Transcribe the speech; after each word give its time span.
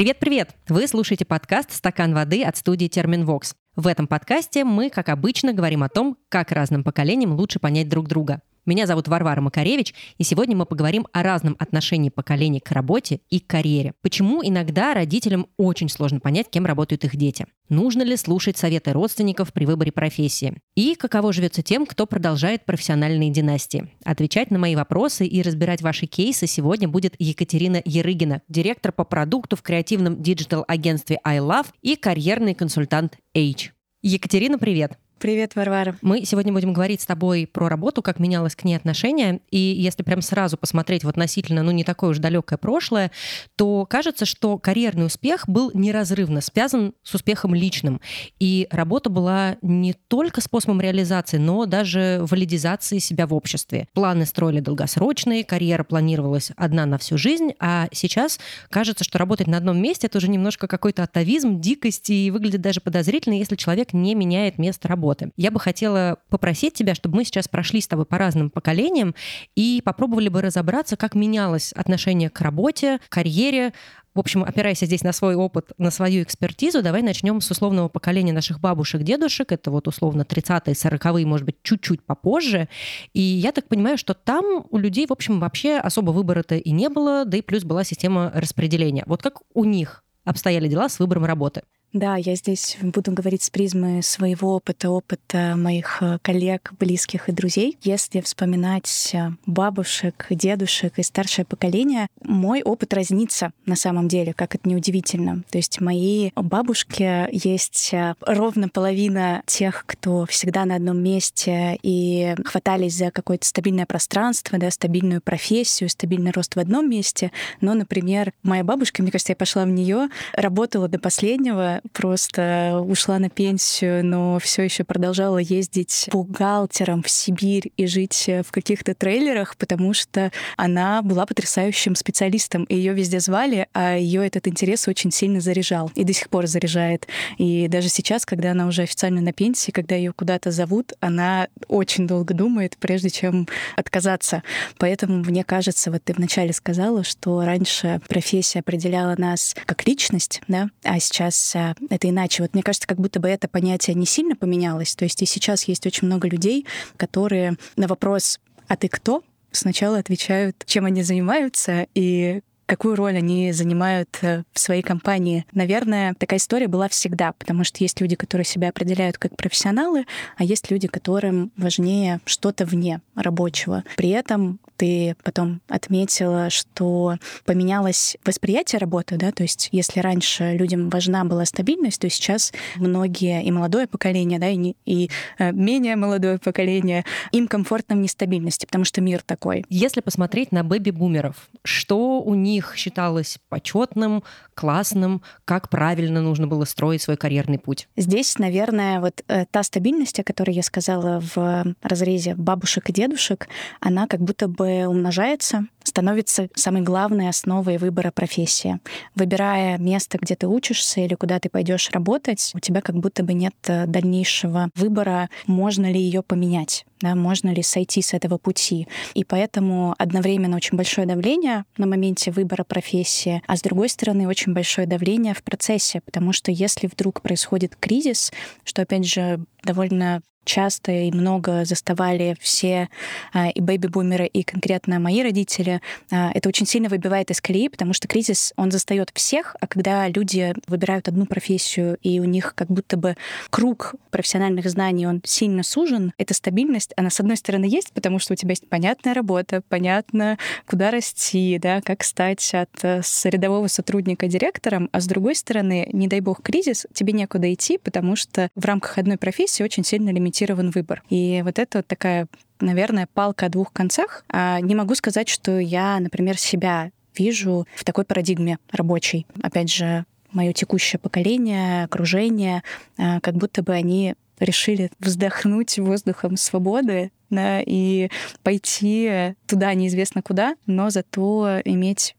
Привет, 0.00 0.16
привет. 0.18 0.29
Привет-привет! 0.40 0.70
Вы 0.70 0.88
слушаете 0.88 1.26
подкаст 1.26 1.70
«Стакан 1.70 2.14
воды» 2.14 2.42
от 2.42 2.56
студии 2.56 2.86
«Терминвокс». 2.86 3.54
В 3.76 3.86
этом 3.86 4.06
подкасте 4.06 4.64
мы, 4.64 4.88
как 4.88 5.10
обычно, 5.10 5.52
говорим 5.52 5.82
о 5.82 5.90
том, 5.90 6.16
как 6.30 6.50
разным 6.50 6.82
поколениям 6.82 7.32
лучше 7.32 7.58
понять 7.58 7.90
друг 7.90 8.08
друга. 8.08 8.40
Меня 8.66 8.86
зовут 8.86 9.08
Варвара 9.08 9.40
Макаревич, 9.40 9.94
и 10.18 10.22
сегодня 10.22 10.54
мы 10.54 10.66
поговорим 10.66 11.06
о 11.12 11.22
разном 11.22 11.56
отношении 11.58 12.10
поколений 12.10 12.60
к 12.60 12.70
работе 12.70 13.20
и 13.28 13.40
к 13.40 13.46
карьере. 13.46 13.94
Почему 14.02 14.42
иногда 14.44 14.94
родителям 14.94 15.46
очень 15.56 15.88
сложно 15.88 16.20
понять, 16.20 16.48
кем 16.50 16.66
работают 16.66 17.04
их 17.04 17.16
дети? 17.16 17.46
Нужно 17.70 18.02
ли 18.02 18.16
слушать 18.16 18.58
советы 18.58 18.92
родственников 18.92 19.52
при 19.52 19.64
выборе 19.64 19.92
профессии? 19.92 20.58
И 20.74 20.94
каково 20.94 21.32
живется 21.32 21.62
тем, 21.62 21.86
кто 21.86 22.06
продолжает 22.06 22.66
профессиональные 22.66 23.30
династии? 23.30 23.88
Отвечать 24.04 24.50
на 24.50 24.58
мои 24.58 24.76
вопросы 24.76 25.26
и 25.26 25.40
разбирать 25.40 25.80
ваши 25.80 26.06
кейсы 26.06 26.46
сегодня 26.46 26.86
будет 26.86 27.14
Екатерина 27.18 27.80
Ерыгина, 27.84 28.42
директор 28.48 28.92
по 28.92 29.04
продукту 29.04 29.56
в 29.56 29.62
креативном 29.62 30.20
digital-агентстве 30.30 31.18
iLove 31.26 31.66
и 31.82 31.96
карьерный 31.96 32.54
консультант 32.54 33.16
H. 33.34 33.72
Екатерина, 34.02 34.58
привет! 34.58 34.96
Привет, 35.20 35.54
Варвара. 35.54 35.96
Мы 36.00 36.24
сегодня 36.24 36.50
будем 36.50 36.72
говорить 36.72 37.02
с 37.02 37.06
тобой 37.06 37.46
про 37.46 37.68
работу, 37.68 38.00
как 38.00 38.18
менялось 38.18 38.56
к 38.56 38.64
ней 38.64 38.74
отношение. 38.74 39.40
И 39.50 39.58
если 39.58 40.02
прям 40.02 40.22
сразу 40.22 40.56
посмотреть 40.56 41.04
вот 41.04 41.10
относительно, 41.10 41.62
ну, 41.62 41.72
не 41.72 41.84
такое 41.84 42.12
уж 42.12 42.18
далекое 42.18 42.56
прошлое, 42.56 43.10
то 43.54 43.84
кажется, 43.84 44.24
что 44.24 44.56
карьерный 44.56 45.04
успех 45.04 45.46
был 45.46 45.72
неразрывно 45.74 46.40
связан 46.40 46.94
с 47.02 47.14
успехом 47.14 47.54
личным. 47.54 48.00
И 48.38 48.66
работа 48.70 49.10
была 49.10 49.58
не 49.60 49.92
только 49.92 50.40
способом 50.40 50.80
реализации, 50.80 51.36
но 51.36 51.66
даже 51.66 52.20
валидизации 52.22 52.96
себя 52.96 53.26
в 53.26 53.34
обществе. 53.34 53.88
Планы 53.92 54.24
строили 54.24 54.60
долгосрочные, 54.60 55.44
карьера 55.44 55.84
планировалась 55.84 56.50
одна 56.56 56.86
на 56.86 56.96
всю 56.96 57.18
жизнь, 57.18 57.52
а 57.58 57.88
сейчас 57.92 58.40
кажется, 58.70 59.04
что 59.04 59.18
работать 59.18 59.48
на 59.48 59.58
одном 59.58 59.82
месте— 59.82 60.06
это 60.06 60.16
уже 60.16 60.30
немножко 60.30 60.66
какой-то 60.66 61.02
атовизм, 61.02 61.60
дикость, 61.60 62.08
и 62.08 62.30
выглядит 62.30 62.62
даже 62.62 62.80
подозрительно, 62.80 63.34
если 63.34 63.56
человек 63.56 63.92
не 63.92 64.14
меняет 64.14 64.56
место 64.56 64.88
работы 64.88 65.09
работы. 65.10 65.32
Я 65.36 65.50
бы 65.50 65.60
хотела 65.60 66.18
попросить 66.28 66.74
тебя, 66.74 66.94
чтобы 66.94 67.16
мы 67.16 67.24
сейчас 67.24 67.48
прошли 67.48 67.80
с 67.80 67.88
тобой 67.88 68.06
по 68.06 68.18
разным 68.18 68.50
поколениям 68.50 69.14
и 69.56 69.82
попробовали 69.84 70.28
бы 70.28 70.42
разобраться, 70.42 70.96
как 70.96 71.14
менялось 71.14 71.72
отношение 71.72 72.30
к 72.30 72.40
работе, 72.40 73.00
карьере, 73.08 73.72
в 74.12 74.18
общем, 74.18 74.42
опираясь 74.42 74.80
здесь 74.80 75.04
на 75.04 75.12
свой 75.12 75.36
опыт, 75.36 75.70
на 75.78 75.92
свою 75.92 76.24
экспертизу, 76.24 76.82
давай 76.82 77.00
начнем 77.00 77.40
с 77.40 77.48
условного 77.48 77.88
поколения 77.88 78.32
наших 78.32 78.58
бабушек, 78.58 79.02
дедушек. 79.02 79.52
Это 79.52 79.70
вот 79.70 79.86
условно 79.86 80.22
30-е, 80.22 80.74
40-е, 80.74 81.26
может 81.26 81.46
быть, 81.46 81.62
чуть-чуть 81.62 82.02
попозже. 82.02 82.68
И 83.12 83.20
я 83.20 83.52
так 83.52 83.68
понимаю, 83.68 83.98
что 83.98 84.14
там 84.14 84.66
у 84.68 84.78
людей, 84.78 85.06
в 85.06 85.12
общем, 85.12 85.38
вообще 85.38 85.76
особо 85.76 86.10
выбора-то 86.10 86.56
и 86.56 86.72
не 86.72 86.88
было, 86.88 87.24
да 87.24 87.36
и 87.36 87.42
плюс 87.42 87.62
была 87.62 87.84
система 87.84 88.32
распределения. 88.34 89.04
Вот 89.06 89.22
как 89.22 89.42
у 89.54 89.64
них 89.64 90.02
обстояли 90.24 90.66
дела 90.66 90.88
с 90.88 90.98
выбором 90.98 91.24
работы? 91.24 91.62
Да, 91.92 92.16
я 92.16 92.36
здесь 92.36 92.78
буду 92.80 93.10
говорить 93.10 93.42
с 93.42 93.50
призмы 93.50 94.00
своего 94.02 94.54
опыта, 94.54 94.90
опыта 94.90 95.54
моих 95.56 95.98
э, 96.00 96.18
коллег, 96.22 96.72
близких 96.78 97.28
и 97.28 97.32
друзей. 97.32 97.78
Если 97.82 98.20
вспоминать 98.20 99.10
э, 99.12 99.30
бабушек, 99.44 100.26
дедушек 100.30 101.00
и 101.00 101.02
старшее 101.02 101.44
поколение, 101.44 102.06
мой 102.22 102.62
опыт 102.62 102.94
разнится 102.94 103.50
на 103.66 103.74
самом 103.74 104.06
деле, 104.06 104.32
как 104.34 104.54
это 104.54 104.68
неудивительно. 104.68 105.42
То 105.50 105.58
есть 105.58 105.80
мои 105.80 106.30
бабушки 106.36 107.26
есть 107.32 107.92
э, 107.92 108.14
ровно 108.20 108.68
половина 108.68 109.42
тех, 109.46 109.82
кто 109.84 110.26
всегда 110.26 110.66
на 110.66 110.76
одном 110.76 111.02
месте 111.02 111.76
и 111.82 112.36
хватались 112.44 112.94
за 112.94 113.10
какое-то 113.10 113.48
стабильное 113.48 113.86
пространство, 113.86 114.60
да, 114.60 114.70
стабильную 114.70 115.20
профессию, 115.20 115.90
стабильный 115.90 116.30
рост 116.30 116.54
в 116.54 116.60
одном 116.60 116.88
месте. 116.88 117.32
Но, 117.60 117.74
например, 117.74 118.32
моя 118.44 118.62
бабушка, 118.62 119.02
мне 119.02 119.10
кажется, 119.10 119.32
я 119.32 119.36
пошла 119.36 119.64
в 119.64 119.70
нее, 119.70 120.08
работала 120.34 120.86
до 120.86 121.00
последнего, 121.00 121.79
просто 121.92 122.82
ушла 122.86 123.18
на 123.18 123.28
пенсию, 123.30 124.04
но 124.04 124.38
все 124.38 124.62
еще 124.62 124.84
продолжала 124.84 125.38
ездить 125.38 126.08
бухгалтером 126.12 127.02
в 127.02 127.10
Сибирь 127.10 127.72
и 127.76 127.86
жить 127.86 128.24
в 128.28 128.50
каких-то 128.50 128.94
трейлерах, 128.94 129.56
потому 129.56 129.94
что 129.94 130.30
она 130.56 131.02
была 131.02 131.26
потрясающим 131.26 131.94
специалистом, 131.94 132.64
и 132.64 132.76
ее 132.76 132.92
везде 132.92 133.20
звали, 133.20 133.68
а 133.72 133.96
ее 133.96 134.26
этот 134.26 134.48
интерес 134.48 134.88
очень 134.88 135.10
сильно 135.10 135.40
заряжал 135.40 135.90
и 135.94 136.04
до 136.04 136.12
сих 136.12 136.28
пор 136.28 136.46
заряжает. 136.46 137.06
И 137.38 137.68
даже 137.68 137.88
сейчас, 137.88 138.26
когда 138.26 138.52
она 138.52 138.66
уже 138.66 138.82
официально 138.82 139.20
на 139.20 139.32
пенсии, 139.32 139.70
когда 139.70 139.94
ее 139.94 140.12
куда-то 140.12 140.50
зовут, 140.50 140.92
она 141.00 141.48
очень 141.68 142.06
долго 142.06 142.34
думает, 142.34 142.76
прежде 142.78 143.10
чем 143.10 143.48
отказаться. 143.76 144.42
Поэтому 144.78 145.18
мне 145.18 145.44
кажется, 145.44 145.90
вот 145.90 146.04
ты 146.04 146.12
вначале 146.12 146.52
сказала, 146.52 147.04
что 147.04 147.44
раньше 147.44 148.00
профессия 148.08 148.60
определяла 148.60 149.14
нас 149.16 149.54
как 149.66 149.86
личность, 149.86 150.40
да, 150.48 150.68
а 150.84 150.98
сейчас 151.00 151.56
это 151.88 152.08
иначе. 152.08 152.42
Вот 152.42 152.54
мне 152.54 152.62
кажется, 152.62 152.88
как 152.88 152.98
будто 152.98 153.20
бы 153.20 153.28
это 153.28 153.48
понятие 153.48 153.94
не 153.94 154.06
сильно 154.06 154.36
поменялось. 154.36 154.94
То 154.94 155.04
есть 155.04 155.22
и 155.22 155.26
сейчас 155.26 155.64
есть 155.64 155.86
очень 155.86 156.06
много 156.06 156.28
людей, 156.28 156.66
которые 156.96 157.56
на 157.76 157.86
вопрос 157.86 158.40
«А 158.68 158.76
ты 158.76 158.88
кто?» 158.88 159.22
сначала 159.52 159.98
отвечают, 159.98 160.62
чем 160.66 160.86
они 160.86 161.02
занимаются 161.02 161.86
и 161.94 162.40
какую 162.70 162.94
роль 162.94 163.16
они 163.16 163.50
занимают 163.50 164.16
э, 164.22 164.44
в 164.52 164.60
своей 164.60 164.82
компании. 164.82 165.44
Наверное, 165.50 166.14
такая 166.14 166.38
история 166.38 166.68
была 166.68 166.88
всегда, 166.88 167.32
потому 167.32 167.64
что 167.64 167.82
есть 167.82 168.00
люди, 168.00 168.14
которые 168.14 168.44
себя 168.44 168.68
определяют 168.68 169.18
как 169.18 169.34
профессионалы, 169.34 170.06
а 170.36 170.44
есть 170.44 170.70
люди, 170.70 170.86
которым 170.86 171.50
важнее 171.56 172.20
что-то 172.26 172.64
вне 172.64 173.00
рабочего. 173.16 173.82
При 173.96 174.10
этом 174.10 174.60
ты 174.80 175.14
потом 175.22 175.60
отметила, 175.68 176.48
что 176.48 177.18
поменялось 177.44 178.16
восприятие 178.24 178.78
работы, 178.78 179.18
да, 179.18 179.30
то 179.30 179.42
есть 179.42 179.68
если 179.72 180.00
раньше 180.00 180.54
людям 180.54 180.88
важна 180.88 181.26
была 181.26 181.44
стабильность, 181.44 182.00
то 182.00 182.08
сейчас 182.08 182.54
многие 182.76 183.44
и 183.44 183.50
молодое 183.50 183.86
поколение, 183.86 184.38
да, 184.38 184.48
и, 184.48 184.56
не, 184.56 184.76
и 184.86 185.10
э, 185.38 185.52
менее 185.52 185.96
молодое 185.96 186.38
поколение, 186.38 187.04
им 187.30 187.46
комфортно 187.46 187.94
в 187.94 187.98
нестабильности, 187.98 188.64
потому 188.64 188.86
что 188.86 189.02
мир 189.02 189.20
такой. 189.20 189.66
Если 189.68 190.00
посмотреть 190.00 190.50
на 190.50 190.64
бэби-бумеров, 190.64 191.34
что 191.62 192.22
у 192.22 192.34
них 192.34 192.72
считалось 192.74 193.38
почетным, 193.50 194.22
классным, 194.54 195.20
как 195.44 195.68
правильно 195.68 196.22
нужно 196.22 196.46
было 196.46 196.64
строить 196.64 197.02
свой 197.02 197.18
карьерный 197.18 197.58
путь? 197.58 197.86
Здесь, 197.98 198.38
наверное, 198.38 199.00
вот 199.00 199.22
э, 199.28 199.44
та 199.50 199.62
стабильность, 199.62 200.18
о 200.20 200.24
которой 200.24 200.54
я 200.54 200.62
сказала 200.62 201.22
в 201.34 201.74
разрезе 201.82 202.34
бабушек 202.34 202.88
и 202.88 202.94
дедушек, 202.94 203.48
она 203.80 204.06
как 204.06 204.20
будто 204.20 204.48
бы 204.48 204.69
умножается, 204.86 205.66
становится 205.84 206.48
самой 206.54 206.82
главной 206.82 207.28
основой 207.28 207.78
выбора 207.78 208.10
профессии. 208.10 208.78
Выбирая 209.14 209.78
место, 209.78 210.18
где 210.20 210.36
ты 210.36 210.46
учишься 210.46 211.00
или 211.00 211.14
куда 211.14 211.38
ты 211.38 211.48
пойдешь 211.48 211.90
работать, 211.90 212.52
у 212.54 212.60
тебя 212.60 212.80
как 212.80 212.96
будто 212.96 213.22
бы 213.22 213.32
нет 213.32 213.54
э, 213.66 213.86
дальнейшего 213.86 214.70
выбора, 214.74 215.28
можно 215.46 215.90
ли 215.90 216.00
ее 216.00 216.22
поменять, 216.22 216.84
да, 217.00 217.14
можно 217.14 217.50
ли 217.50 217.62
сойти 217.62 218.02
с 218.02 218.14
этого 218.14 218.38
пути. 218.38 218.88
И 219.14 219.24
поэтому 219.24 219.94
одновременно 219.98 220.56
очень 220.56 220.76
большое 220.76 221.06
давление 221.06 221.64
на 221.76 221.86
моменте 221.86 222.30
выбора 222.30 222.64
профессии, 222.64 223.42
а 223.46 223.56
с 223.56 223.62
другой 223.62 223.88
стороны 223.88 224.28
очень 224.28 224.52
большое 224.52 224.86
давление 224.86 225.34
в 225.34 225.42
процессе, 225.42 226.00
потому 226.00 226.32
что 226.32 226.50
если 226.50 226.86
вдруг 226.86 227.22
происходит 227.22 227.76
кризис, 227.76 228.32
что 228.64 228.82
опять 228.82 229.06
же 229.06 229.44
довольно 229.62 230.22
часто 230.44 230.92
и 230.92 231.12
много 231.12 231.64
заставали 231.64 232.36
все 232.40 232.88
а, 233.32 233.48
и 233.50 233.60
бэби-бумеры, 233.60 234.26
и 234.26 234.42
конкретно 234.42 234.98
мои 234.98 235.22
родители, 235.22 235.79
а, 236.10 236.30
это 236.34 236.48
очень 236.48 236.66
сильно 236.66 236.88
выбивает 236.88 237.30
из 237.30 237.40
колеи, 237.40 237.68
потому 237.68 237.92
что 237.92 238.08
кризис, 238.08 238.52
он 238.56 238.70
застает 238.70 239.10
всех, 239.14 239.56
а 239.60 239.66
когда 239.66 240.08
люди 240.08 240.54
выбирают 240.66 241.08
одну 241.08 241.26
профессию, 241.26 241.98
и 242.02 242.20
у 242.20 242.24
них 242.24 242.54
как 242.54 242.68
будто 242.68 242.96
бы 242.96 243.16
круг 243.50 243.94
профессиональных 244.10 244.68
знаний, 244.68 245.06
он 245.06 245.20
сильно 245.24 245.62
сужен, 245.62 246.12
эта 246.18 246.34
стабильность, 246.34 246.92
она, 246.96 247.10
с 247.10 247.20
одной 247.20 247.36
стороны, 247.36 247.64
есть, 247.64 247.92
потому 247.92 248.18
что 248.18 248.32
у 248.32 248.36
тебя 248.36 248.50
есть 248.50 248.68
понятная 248.68 249.14
работа, 249.14 249.62
понятно, 249.68 250.38
куда 250.66 250.90
расти, 250.90 251.58
да, 251.60 251.80
как 251.80 252.04
стать 252.04 252.54
от 252.54 252.70
э, 252.82 253.02
с 253.02 253.24
рядового 253.24 253.68
сотрудника 253.68 254.28
директором, 254.28 254.88
а 254.92 255.00
с 255.00 255.06
другой 255.06 255.34
стороны, 255.34 255.88
не 255.92 256.08
дай 256.08 256.20
бог 256.20 256.42
кризис, 256.42 256.86
тебе 256.92 257.12
некуда 257.12 257.52
идти, 257.52 257.78
потому 257.78 258.16
что 258.16 258.48
в 258.54 258.64
рамках 258.64 258.98
одной 258.98 259.18
профессии 259.18 259.62
очень 259.62 259.84
сильно 259.84 260.10
лимитирован 260.10 260.70
выбор. 260.70 261.02
И 261.10 261.42
вот 261.44 261.58
это 261.58 261.78
вот 261.78 261.86
такая 261.86 262.26
наверное, 262.60 263.08
палка 263.12 263.46
о 263.46 263.48
двух 263.48 263.72
концах. 263.72 264.24
А 264.28 264.60
не 264.60 264.74
могу 264.74 264.94
сказать, 264.94 265.28
что 265.28 265.58
я, 265.58 265.98
например, 266.00 266.38
себя 266.38 266.90
вижу 267.16 267.66
в 267.74 267.84
такой 267.84 268.04
парадигме 268.04 268.58
рабочей. 268.72 269.26
Опять 269.42 269.72
же, 269.72 270.04
мое 270.32 270.52
текущее 270.52 270.98
поколение, 270.98 271.84
окружение, 271.84 272.62
а, 272.96 273.20
как 273.20 273.34
будто 273.34 273.62
бы 273.62 273.72
они 273.72 274.14
решили 274.38 274.90
вздохнуть 274.98 275.78
воздухом 275.78 276.36
свободы 276.36 277.10
да, 277.28 277.60
и 277.64 278.10
пойти 278.42 279.34
туда 279.46 279.74
неизвестно 279.74 280.22
куда, 280.22 280.56
но 280.66 280.90
зато 280.90 281.60
иметь 281.64 282.16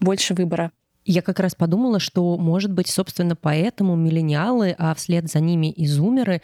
больше 0.00 0.34
выбора. 0.34 0.70
Я 1.04 1.20
как 1.20 1.40
раз 1.40 1.54
подумала, 1.56 1.98
что, 1.98 2.36
может 2.38 2.72
быть, 2.72 2.88
собственно, 2.88 3.34
поэтому 3.34 3.96
миллениалы, 3.96 4.74
а 4.78 4.94
вслед 4.94 5.28
за 5.28 5.40
ними 5.40 5.70
и 5.70 5.86
зумеры 5.86 6.42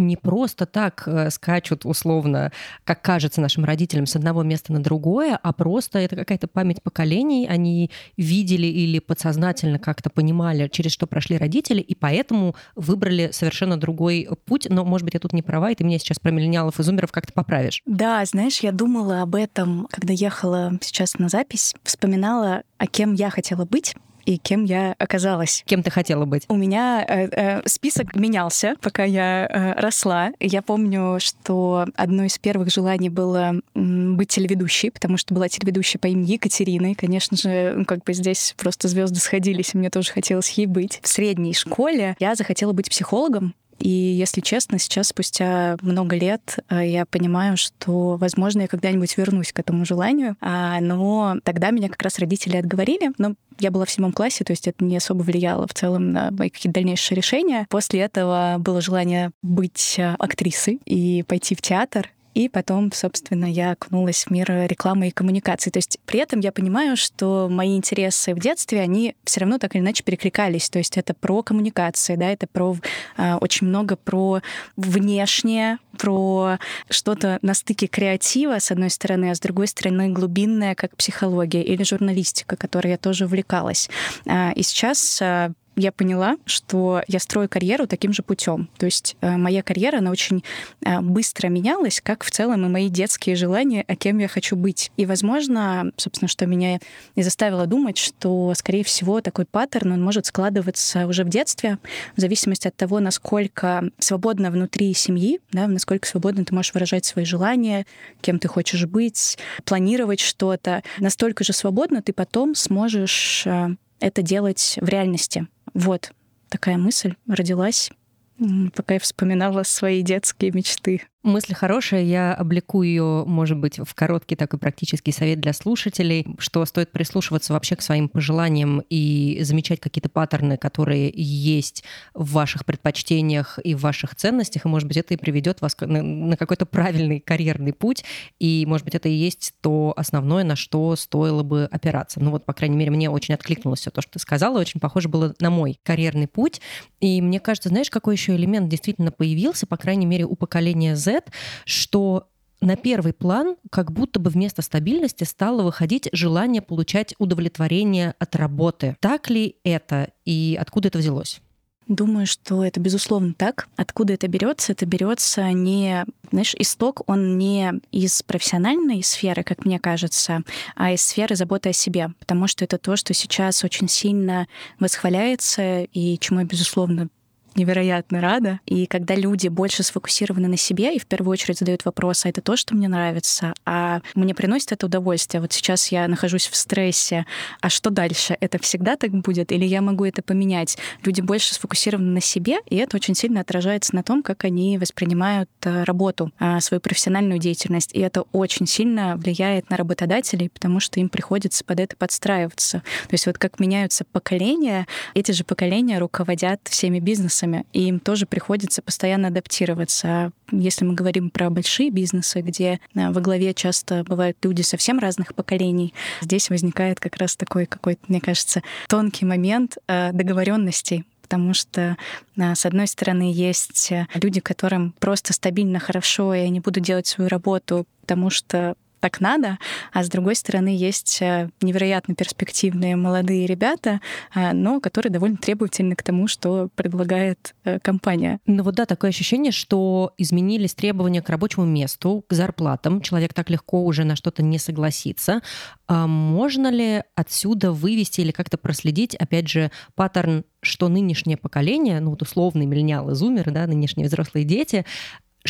не 0.00 0.16
просто 0.16 0.66
так 0.66 1.04
э, 1.06 1.30
скачут 1.30 1.84
условно, 1.84 2.52
как 2.84 3.02
кажется 3.02 3.40
нашим 3.40 3.64
родителям, 3.64 4.06
с 4.06 4.16
одного 4.16 4.42
места 4.42 4.72
на 4.72 4.82
другое, 4.82 5.38
а 5.40 5.52
просто 5.52 5.98
это 5.98 6.16
какая-то 6.16 6.48
память 6.48 6.82
поколений, 6.82 7.46
они 7.46 7.90
видели 8.16 8.66
или 8.66 8.98
подсознательно 8.98 9.78
как-то 9.78 10.10
понимали, 10.10 10.68
через 10.68 10.92
что 10.92 11.06
прошли 11.06 11.38
родители, 11.38 11.80
и 11.80 11.94
поэтому 11.94 12.54
выбрали 12.74 13.30
совершенно 13.32 13.76
другой 13.76 14.28
путь. 14.46 14.66
Но, 14.68 14.84
может 14.84 15.04
быть, 15.04 15.14
я 15.14 15.20
тут 15.20 15.32
не 15.32 15.42
права, 15.42 15.70
и 15.70 15.74
ты 15.74 15.84
меня 15.84 15.98
сейчас 15.98 16.18
про 16.18 16.30
миллениалов 16.30 16.80
и 16.80 16.82
зумеров 16.82 17.12
как-то 17.12 17.32
поправишь. 17.32 17.82
Да, 17.86 18.24
знаешь, 18.24 18.60
я 18.60 18.72
думала 18.72 19.22
об 19.22 19.34
этом, 19.34 19.86
когда 19.90 20.12
ехала 20.12 20.72
сейчас 20.80 21.18
на 21.18 21.28
запись, 21.28 21.74
вспоминала, 21.82 22.62
о 22.78 22.86
кем 22.86 23.14
я 23.14 23.30
хотела 23.30 23.64
быть 23.64 23.94
и 24.24 24.38
кем 24.38 24.64
я 24.64 24.94
оказалась. 24.98 25.62
Кем 25.66 25.82
ты 25.82 25.90
хотела 25.90 26.24
быть? 26.24 26.44
У 26.48 26.56
меня 26.56 27.04
э, 27.06 27.28
э, 27.30 27.62
список 27.66 28.14
менялся, 28.16 28.74
пока 28.80 29.04
я 29.04 29.46
э, 29.46 29.80
росла. 29.80 30.30
Я 30.40 30.62
помню, 30.62 31.18
что 31.20 31.86
одно 31.96 32.24
из 32.24 32.38
первых 32.38 32.70
желаний 32.70 33.10
было 33.10 33.54
быть 33.74 34.28
телеведущей, 34.28 34.90
потому 34.90 35.16
что 35.16 35.34
была 35.34 35.48
телеведущая 35.48 35.98
по 35.98 36.06
имени 36.06 36.32
Екатерина. 36.32 36.92
И, 36.92 36.94
конечно 36.94 37.36
же, 37.36 37.74
ну, 37.76 37.84
как 37.84 38.04
бы 38.04 38.12
здесь 38.12 38.54
просто 38.56 38.88
звезды 38.88 39.20
сходились, 39.20 39.74
и 39.74 39.78
мне 39.78 39.90
тоже 39.90 40.12
хотелось 40.12 40.50
ей 40.50 40.66
быть. 40.66 41.00
В 41.02 41.08
средней 41.08 41.54
школе 41.54 42.16
я 42.18 42.34
захотела 42.34 42.72
быть 42.72 42.90
психологом, 42.90 43.54
и, 43.80 43.88
если 43.88 44.40
честно, 44.40 44.78
сейчас, 44.78 45.08
спустя 45.08 45.76
много 45.80 46.14
лет, 46.14 46.58
э, 46.68 46.86
я 46.86 47.06
понимаю, 47.06 47.56
что, 47.56 48.16
возможно, 48.16 48.62
я 48.62 48.68
когда-нибудь 48.68 49.16
вернусь 49.16 49.52
к 49.52 49.58
этому 49.58 49.84
желанию. 49.84 50.36
А, 50.40 50.80
но 50.80 51.36
тогда 51.44 51.70
меня 51.70 51.88
как 51.88 52.02
раз 52.02 52.18
родители 52.18 52.56
отговорили. 52.56 53.10
Но 53.16 53.34
я 53.58 53.70
была 53.70 53.86
в 53.86 53.90
седьмом 53.90 54.12
классе, 54.12 54.44
то 54.44 54.52
есть 54.52 54.68
это 54.68 54.84
не 54.84 54.96
особо 54.96 55.22
влияло 55.22 55.66
в 55.66 55.74
целом 55.74 56.12
на 56.12 56.30
мои 56.30 56.50
какие-то 56.50 56.74
дальнейшие 56.74 57.16
решения. 57.16 57.66
После 57.70 58.00
этого 58.00 58.56
было 58.58 58.80
желание 58.80 59.30
быть 59.42 59.96
э, 59.98 60.14
актрисой 60.18 60.80
и 60.84 61.24
пойти 61.26 61.54
в 61.54 61.62
театр. 61.62 62.10
И 62.34 62.48
потом, 62.48 62.92
собственно, 62.92 63.44
я 63.44 63.72
окунулась 63.72 64.24
в 64.24 64.30
мир 64.30 64.46
рекламы 64.66 65.08
и 65.08 65.10
коммуникации. 65.10 65.70
То 65.70 65.78
есть 65.78 65.98
при 66.06 66.20
этом 66.20 66.40
я 66.40 66.52
понимаю, 66.52 66.96
что 66.96 67.48
мои 67.50 67.76
интересы 67.76 68.34
в 68.34 68.40
детстве, 68.40 68.80
они 68.80 69.16
все 69.24 69.40
равно 69.40 69.58
так 69.58 69.74
или 69.74 69.82
иначе 69.82 70.04
перекликались. 70.04 70.70
То 70.70 70.78
есть 70.78 70.96
это 70.96 71.14
про 71.14 71.42
коммуникации, 71.42 72.16
да, 72.16 72.30
это 72.30 72.46
про 72.46 72.76
э, 73.16 73.34
очень 73.36 73.66
много 73.66 73.96
про 73.96 74.40
внешнее, 74.76 75.78
про 75.98 76.58
что-то 76.88 77.38
на 77.42 77.54
стыке 77.54 77.86
креатива, 77.86 78.58
с 78.58 78.70
одной 78.70 78.90
стороны, 78.90 79.30
а 79.30 79.34
с 79.34 79.40
другой 79.40 79.66
стороны 79.66 80.08
глубинное, 80.10 80.74
как 80.74 80.96
психология 80.96 81.62
или 81.62 81.82
журналистика, 81.82 82.56
которой 82.56 82.92
я 82.92 82.98
тоже 82.98 83.24
увлекалась. 83.24 83.90
Э, 84.26 84.52
и 84.54 84.62
сейчас 84.62 85.20
э, 85.20 85.52
я 85.80 85.92
поняла, 85.92 86.36
что 86.44 87.02
я 87.08 87.18
строю 87.18 87.48
карьеру 87.48 87.86
таким 87.86 88.12
же 88.12 88.22
путем. 88.22 88.68
То 88.78 88.86
есть 88.86 89.16
э, 89.20 89.36
моя 89.36 89.62
карьера, 89.62 89.98
она 89.98 90.10
очень 90.10 90.44
э, 90.84 91.00
быстро 91.00 91.48
менялась, 91.48 92.00
как 92.00 92.22
в 92.22 92.30
целом 92.30 92.64
и 92.64 92.68
мои 92.68 92.88
детские 92.88 93.36
желания, 93.36 93.84
о 93.88 93.96
кем 93.96 94.18
я 94.18 94.28
хочу 94.28 94.56
быть. 94.56 94.92
И, 94.96 95.06
возможно, 95.06 95.90
собственно, 95.96 96.28
что 96.28 96.46
меня 96.46 96.78
и 97.14 97.22
заставило 97.22 97.66
думать, 97.66 97.98
что, 97.98 98.52
скорее 98.54 98.84
всего, 98.84 99.20
такой 99.20 99.46
паттерн, 99.46 99.92
он 99.92 100.02
может 100.02 100.26
складываться 100.26 101.06
уже 101.06 101.24
в 101.24 101.28
детстве, 101.28 101.78
в 102.16 102.20
зависимости 102.20 102.68
от 102.68 102.76
того, 102.76 103.00
насколько 103.00 103.90
свободно 103.98 104.50
внутри 104.50 104.92
семьи, 104.94 105.40
да, 105.52 105.66
насколько 105.66 106.06
свободно 106.06 106.44
ты 106.44 106.54
можешь 106.54 106.74
выражать 106.74 107.04
свои 107.04 107.24
желания, 107.24 107.86
кем 108.20 108.38
ты 108.38 108.48
хочешь 108.48 108.86
быть, 108.86 109.38
планировать 109.64 110.20
что-то. 110.20 110.82
Настолько 110.98 111.44
же 111.44 111.52
свободно 111.52 112.02
ты 112.02 112.12
потом 112.12 112.54
сможешь 112.54 113.46
э, 113.46 113.70
это 114.00 114.22
делать 114.22 114.78
в 114.80 114.88
реальности. 114.88 115.46
Вот 115.74 116.12
такая 116.48 116.76
мысль 116.76 117.14
родилась, 117.26 117.90
пока 118.74 118.94
я 118.94 119.00
вспоминала 119.00 119.62
свои 119.62 120.02
детские 120.02 120.52
мечты. 120.52 121.02
Мысль 121.22 121.52
хорошая, 121.52 122.02
я 122.02 122.32
облеку 122.32 122.82
ее, 122.82 123.24
может 123.26 123.58
быть, 123.58 123.78
в 123.78 123.94
короткий 123.94 124.36
такой 124.36 124.58
практический 124.58 125.12
совет 125.12 125.38
для 125.38 125.52
слушателей, 125.52 126.26
что 126.38 126.64
стоит 126.64 126.92
прислушиваться 126.92 127.52
вообще 127.52 127.76
к 127.76 127.82
своим 127.82 128.08
пожеланиям 128.08 128.82
и 128.88 129.38
замечать 129.42 129.80
какие-то 129.80 130.08
паттерны, 130.08 130.56
которые 130.56 131.12
есть 131.14 131.84
в 132.14 132.32
ваших 132.32 132.64
предпочтениях 132.64 133.58
и 133.62 133.74
в 133.74 133.82
ваших 133.82 134.14
ценностях, 134.14 134.64
и, 134.64 134.68
может 134.68 134.88
быть, 134.88 134.96
это 134.96 135.12
и 135.12 135.18
приведет 135.18 135.60
вас 135.60 135.76
на 135.78 136.38
какой-то 136.38 136.64
правильный 136.64 137.20
карьерный 137.20 137.74
путь, 137.74 138.02
и, 138.38 138.64
может 138.66 138.86
быть, 138.86 138.94
это 138.94 139.10
и 139.10 139.12
есть 139.12 139.52
то 139.60 139.92
основное, 139.98 140.42
на 140.42 140.56
что 140.56 140.96
стоило 140.96 141.42
бы 141.42 141.68
опираться. 141.70 142.18
Ну 142.18 142.30
вот, 142.30 142.46
по 142.46 142.54
крайней 142.54 142.78
мере, 142.78 142.92
мне 142.92 143.10
очень 143.10 143.34
откликнулось 143.34 143.80
все 143.80 143.90
то, 143.90 144.00
что 144.00 144.12
ты 144.12 144.18
сказала, 144.20 144.58
очень 144.58 144.80
похоже 144.80 145.10
было 145.10 145.34
на 145.38 145.50
мой 145.50 145.78
карьерный 145.82 146.28
путь, 146.28 146.62
и 147.00 147.20
мне 147.20 147.40
кажется, 147.40 147.68
знаешь, 147.68 147.90
какой 147.90 148.14
еще 148.14 148.34
элемент 148.34 148.70
действительно 148.70 149.12
появился, 149.12 149.66
по 149.66 149.76
крайней 149.76 150.06
мере, 150.06 150.24
у 150.24 150.34
поколения 150.34 150.96
Z, 150.96 151.09
что 151.64 152.28
на 152.60 152.76
первый 152.76 153.12
план 153.12 153.56
как 153.70 153.92
будто 153.92 154.20
бы 154.20 154.30
вместо 154.30 154.62
стабильности 154.62 155.24
стало 155.24 155.62
выходить 155.62 156.08
желание 156.12 156.62
получать 156.62 157.14
удовлетворение 157.18 158.14
от 158.18 158.36
работы. 158.36 158.96
Так 159.00 159.30
ли 159.30 159.56
это 159.64 160.10
и 160.24 160.58
откуда 160.60 160.88
это 160.88 160.98
взялось? 160.98 161.40
Думаю, 161.88 162.26
что 162.26 162.64
это 162.64 162.78
безусловно 162.78 163.34
так. 163.34 163.66
Откуда 163.76 164.12
это 164.12 164.28
берется? 164.28 164.70
Это 164.70 164.86
берется 164.86 165.50
не, 165.50 166.04
знаешь, 166.30 166.54
исток, 166.56 167.02
он 167.08 167.36
не 167.36 167.72
из 167.90 168.22
профессиональной 168.22 169.02
сферы, 169.02 169.42
как 169.42 169.64
мне 169.64 169.80
кажется, 169.80 170.42
а 170.76 170.92
из 170.92 171.02
сферы 171.02 171.34
заботы 171.34 171.70
о 171.70 171.72
себе, 171.72 172.10
потому 172.20 172.46
что 172.46 172.64
это 172.64 172.78
то, 172.78 172.94
что 172.94 173.12
сейчас 173.12 173.64
очень 173.64 173.88
сильно 173.88 174.46
восхваляется 174.78 175.82
и 175.82 176.16
чему 176.20 176.38
я, 176.40 176.44
безусловно, 176.44 177.08
невероятно 177.56 178.20
рада. 178.20 178.60
И 178.66 178.86
когда 178.86 179.14
люди 179.14 179.48
больше 179.48 179.82
сфокусированы 179.82 180.48
на 180.48 180.56
себе 180.56 180.94
и 180.94 180.98
в 180.98 181.06
первую 181.06 181.32
очередь 181.32 181.58
задают 181.58 181.84
вопрос, 181.84 182.24
а 182.24 182.28
это 182.28 182.40
то, 182.40 182.56
что 182.56 182.74
мне 182.74 182.88
нравится, 182.88 183.54
а 183.64 184.00
мне 184.14 184.34
приносит 184.34 184.72
это 184.72 184.86
удовольствие. 184.86 185.40
Вот 185.40 185.52
сейчас 185.52 185.88
я 185.88 186.06
нахожусь 186.08 186.46
в 186.46 186.56
стрессе, 186.56 187.26
а 187.60 187.68
что 187.68 187.90
дальше? 187.90 188.36
Это 188.40 188.58
всегда 188.58 188.96
так 188.96 189.10
будет? 189.10 189.52
Или 189.52 189.64
я 189.64 189.82
могу 189.82 190.04
это 190.04 190.22
поменять? 190.22 190.78
Люди 191.04 191.20
больше 191.20 191.54
сфокусированы 191.54 192.10
на 192.10 192.20
себе, 192.20 192.58
и 192.68 192.76
это 192.76 192.96
очень 192.96 193.14
сильно 193.14 193.40
отражается 193.40 193.94
на 193.94 194.02
том, 194.02 194.22
как 194.22 194.44
они 194.44 194.78
воспринимают 194.78 195.50
э, 195.64 195.84
работу, 195.84 196.32
а, 196.38 196.60
свою 196.60 196.80
профессиональную 196.80 197.38
деятельность. 197.38 197.90
И 197.92 198.00
это 198.00 198.22
очень 198.32 198.66
сильно 198.66 199.16
влияет 199.16 199.70
на 199.70 199.76
работодателей, 199.76 200.48
потому 200.48 200.80
что 200.80 201.00
им 201.00 201.08
приходится 201.08 201.64
под 201.64 201.80
это 201.80 201.96
подстраиваться. 201.96 202.82
То 203.08 203.14
есть 203.14 203.26
вот 203.26 203.38
как 203.38 203.60
меняются 203.60 204.04
поколения, 204.04 204.86
эти 205.14 205.32
же 205.32 205.44
поколения 205.44 205.98
руководят 205.98 206.60
всеми 206.64 207.00
бизнесами 207.00 207.39
бизнесами, 207.40 207.64
и 207.72 207.88
им 207.88 208.00
тоже 208.00 208.26
приходится 208.26 208.82
постоянно 208.82 209.28
адаптироваться. 209.28 210.08
А 210.08 210.30
если 210.50 210.84
мы 210.84 210.94
говорим 210.94 211.30
про 211.30 211.50
большие 211.50 211.90
бизнесы, 211.90 212.40
где 212.40 212.80
э, 212.94 213.10
во 213.10 213.20
главе 213.20 213.54
часто 213.54 214.04
бывают 214.04 214.36
люди 214.42 214.62
совсем 214.62 214.98
разных 214.98 215.34
поколений, 215.34 215.94
здесь 216.20 216.50
возникает 216.50 217.00
как 217.00 217.16
раз 217.16 217.36
такой 217.36 217.66
какой-то, 217.66 218.00
мне 218.08 218.20
кажется, 218.20 218.62
тонкий 218.88 219.24
момент 219.24 219.78
э, 219.88 220.12
договоренностей 220.12 221.04
потому 221.22 221.54
что, 221.54 221.96
э, 222.36 222.54
с 222.56 222.66
одной 222.66 222.88
стороны, 222.88 223.30
есть 223.32 223.92
люди, 224.14 224.40
которым 224.40 224.94
просто 224.98 225.32
стабильно 225.32 225.78
хорошо, 225.78 226.34
и 226.34 226.40
они 226.40 226.58
будут 226.58 226.82
делать 226.82 227.06
свою 227.06 227.28
работу, 227.28 227.86
потому 228.00 228.30
что 228.30 228.74
так 229.00 229.20
надо, 229.20 229.58
а 229.92 230.04
с 230.04 230.08
другой 230.08 230.34
стороны 230.36 230.68
есть 230.68 231.20
э, 231.22 231.50
невероятно 231.60 232.14
перспективные 232.14 232.96
молодые 232.96 233.46
ребята, 233.46 234.00
э, 234.34 234.52
но 234.52 234.80
которые 234.80 235.10
довольно 235.10 235.36
требовательны 235.36 235.96
к 235.96 236.02
тому, 236.02 236.28
что 236.28 236.68
предлагает 236.74 237.54
э, 237.64 237.80
компания. 237.80 238.40
Ну 238.46 238.62
вот 238.62 238.74
да, 238.74 238.86
такое 238.86 239.10
ощущение, 239.10 239.52
что 239.52 240.12
изменились 240.18 240.74
требования 240.74 241.22
к 241.22 241.28
рабочему 241.28 241.64
месту, 241.64 242.24
к 242.28 242.32
зарплатам. 242.32 243.00
Человек 243.00 243.34
так 243.34 243.50
легко 243.50 243.84
уже 243.84 244.04
на 244.04 244.16
что-то 244.16 244.42
не 244.42 244.58
согласится. 244.58 245.40
А 245.88 246.06
можно 246.06 246.70
ли 246.70 247.02
отсюда 247.14 247.72
вывести 247.72 248.20
или 248.20 248.30
как-то 248.30 248.58
проследить, 248.58 249.14
опять 249.14 249.48
же, 249.48 249.70
паттерн 249.94 250.44
что 250.62 250.88
нынешнее 250.88 251.36
поколение, 251.36 252.00
ну 252.00 252.10
вот 252.10 252.22
условные 252.22 252.66
миллениалы, 252.66 253.14
зумеры, 253.14 253.50
да, 253.50 253.66
нынешние 253.66 254.06
взрослые 254.06 254.44
дети, 254.44 254.84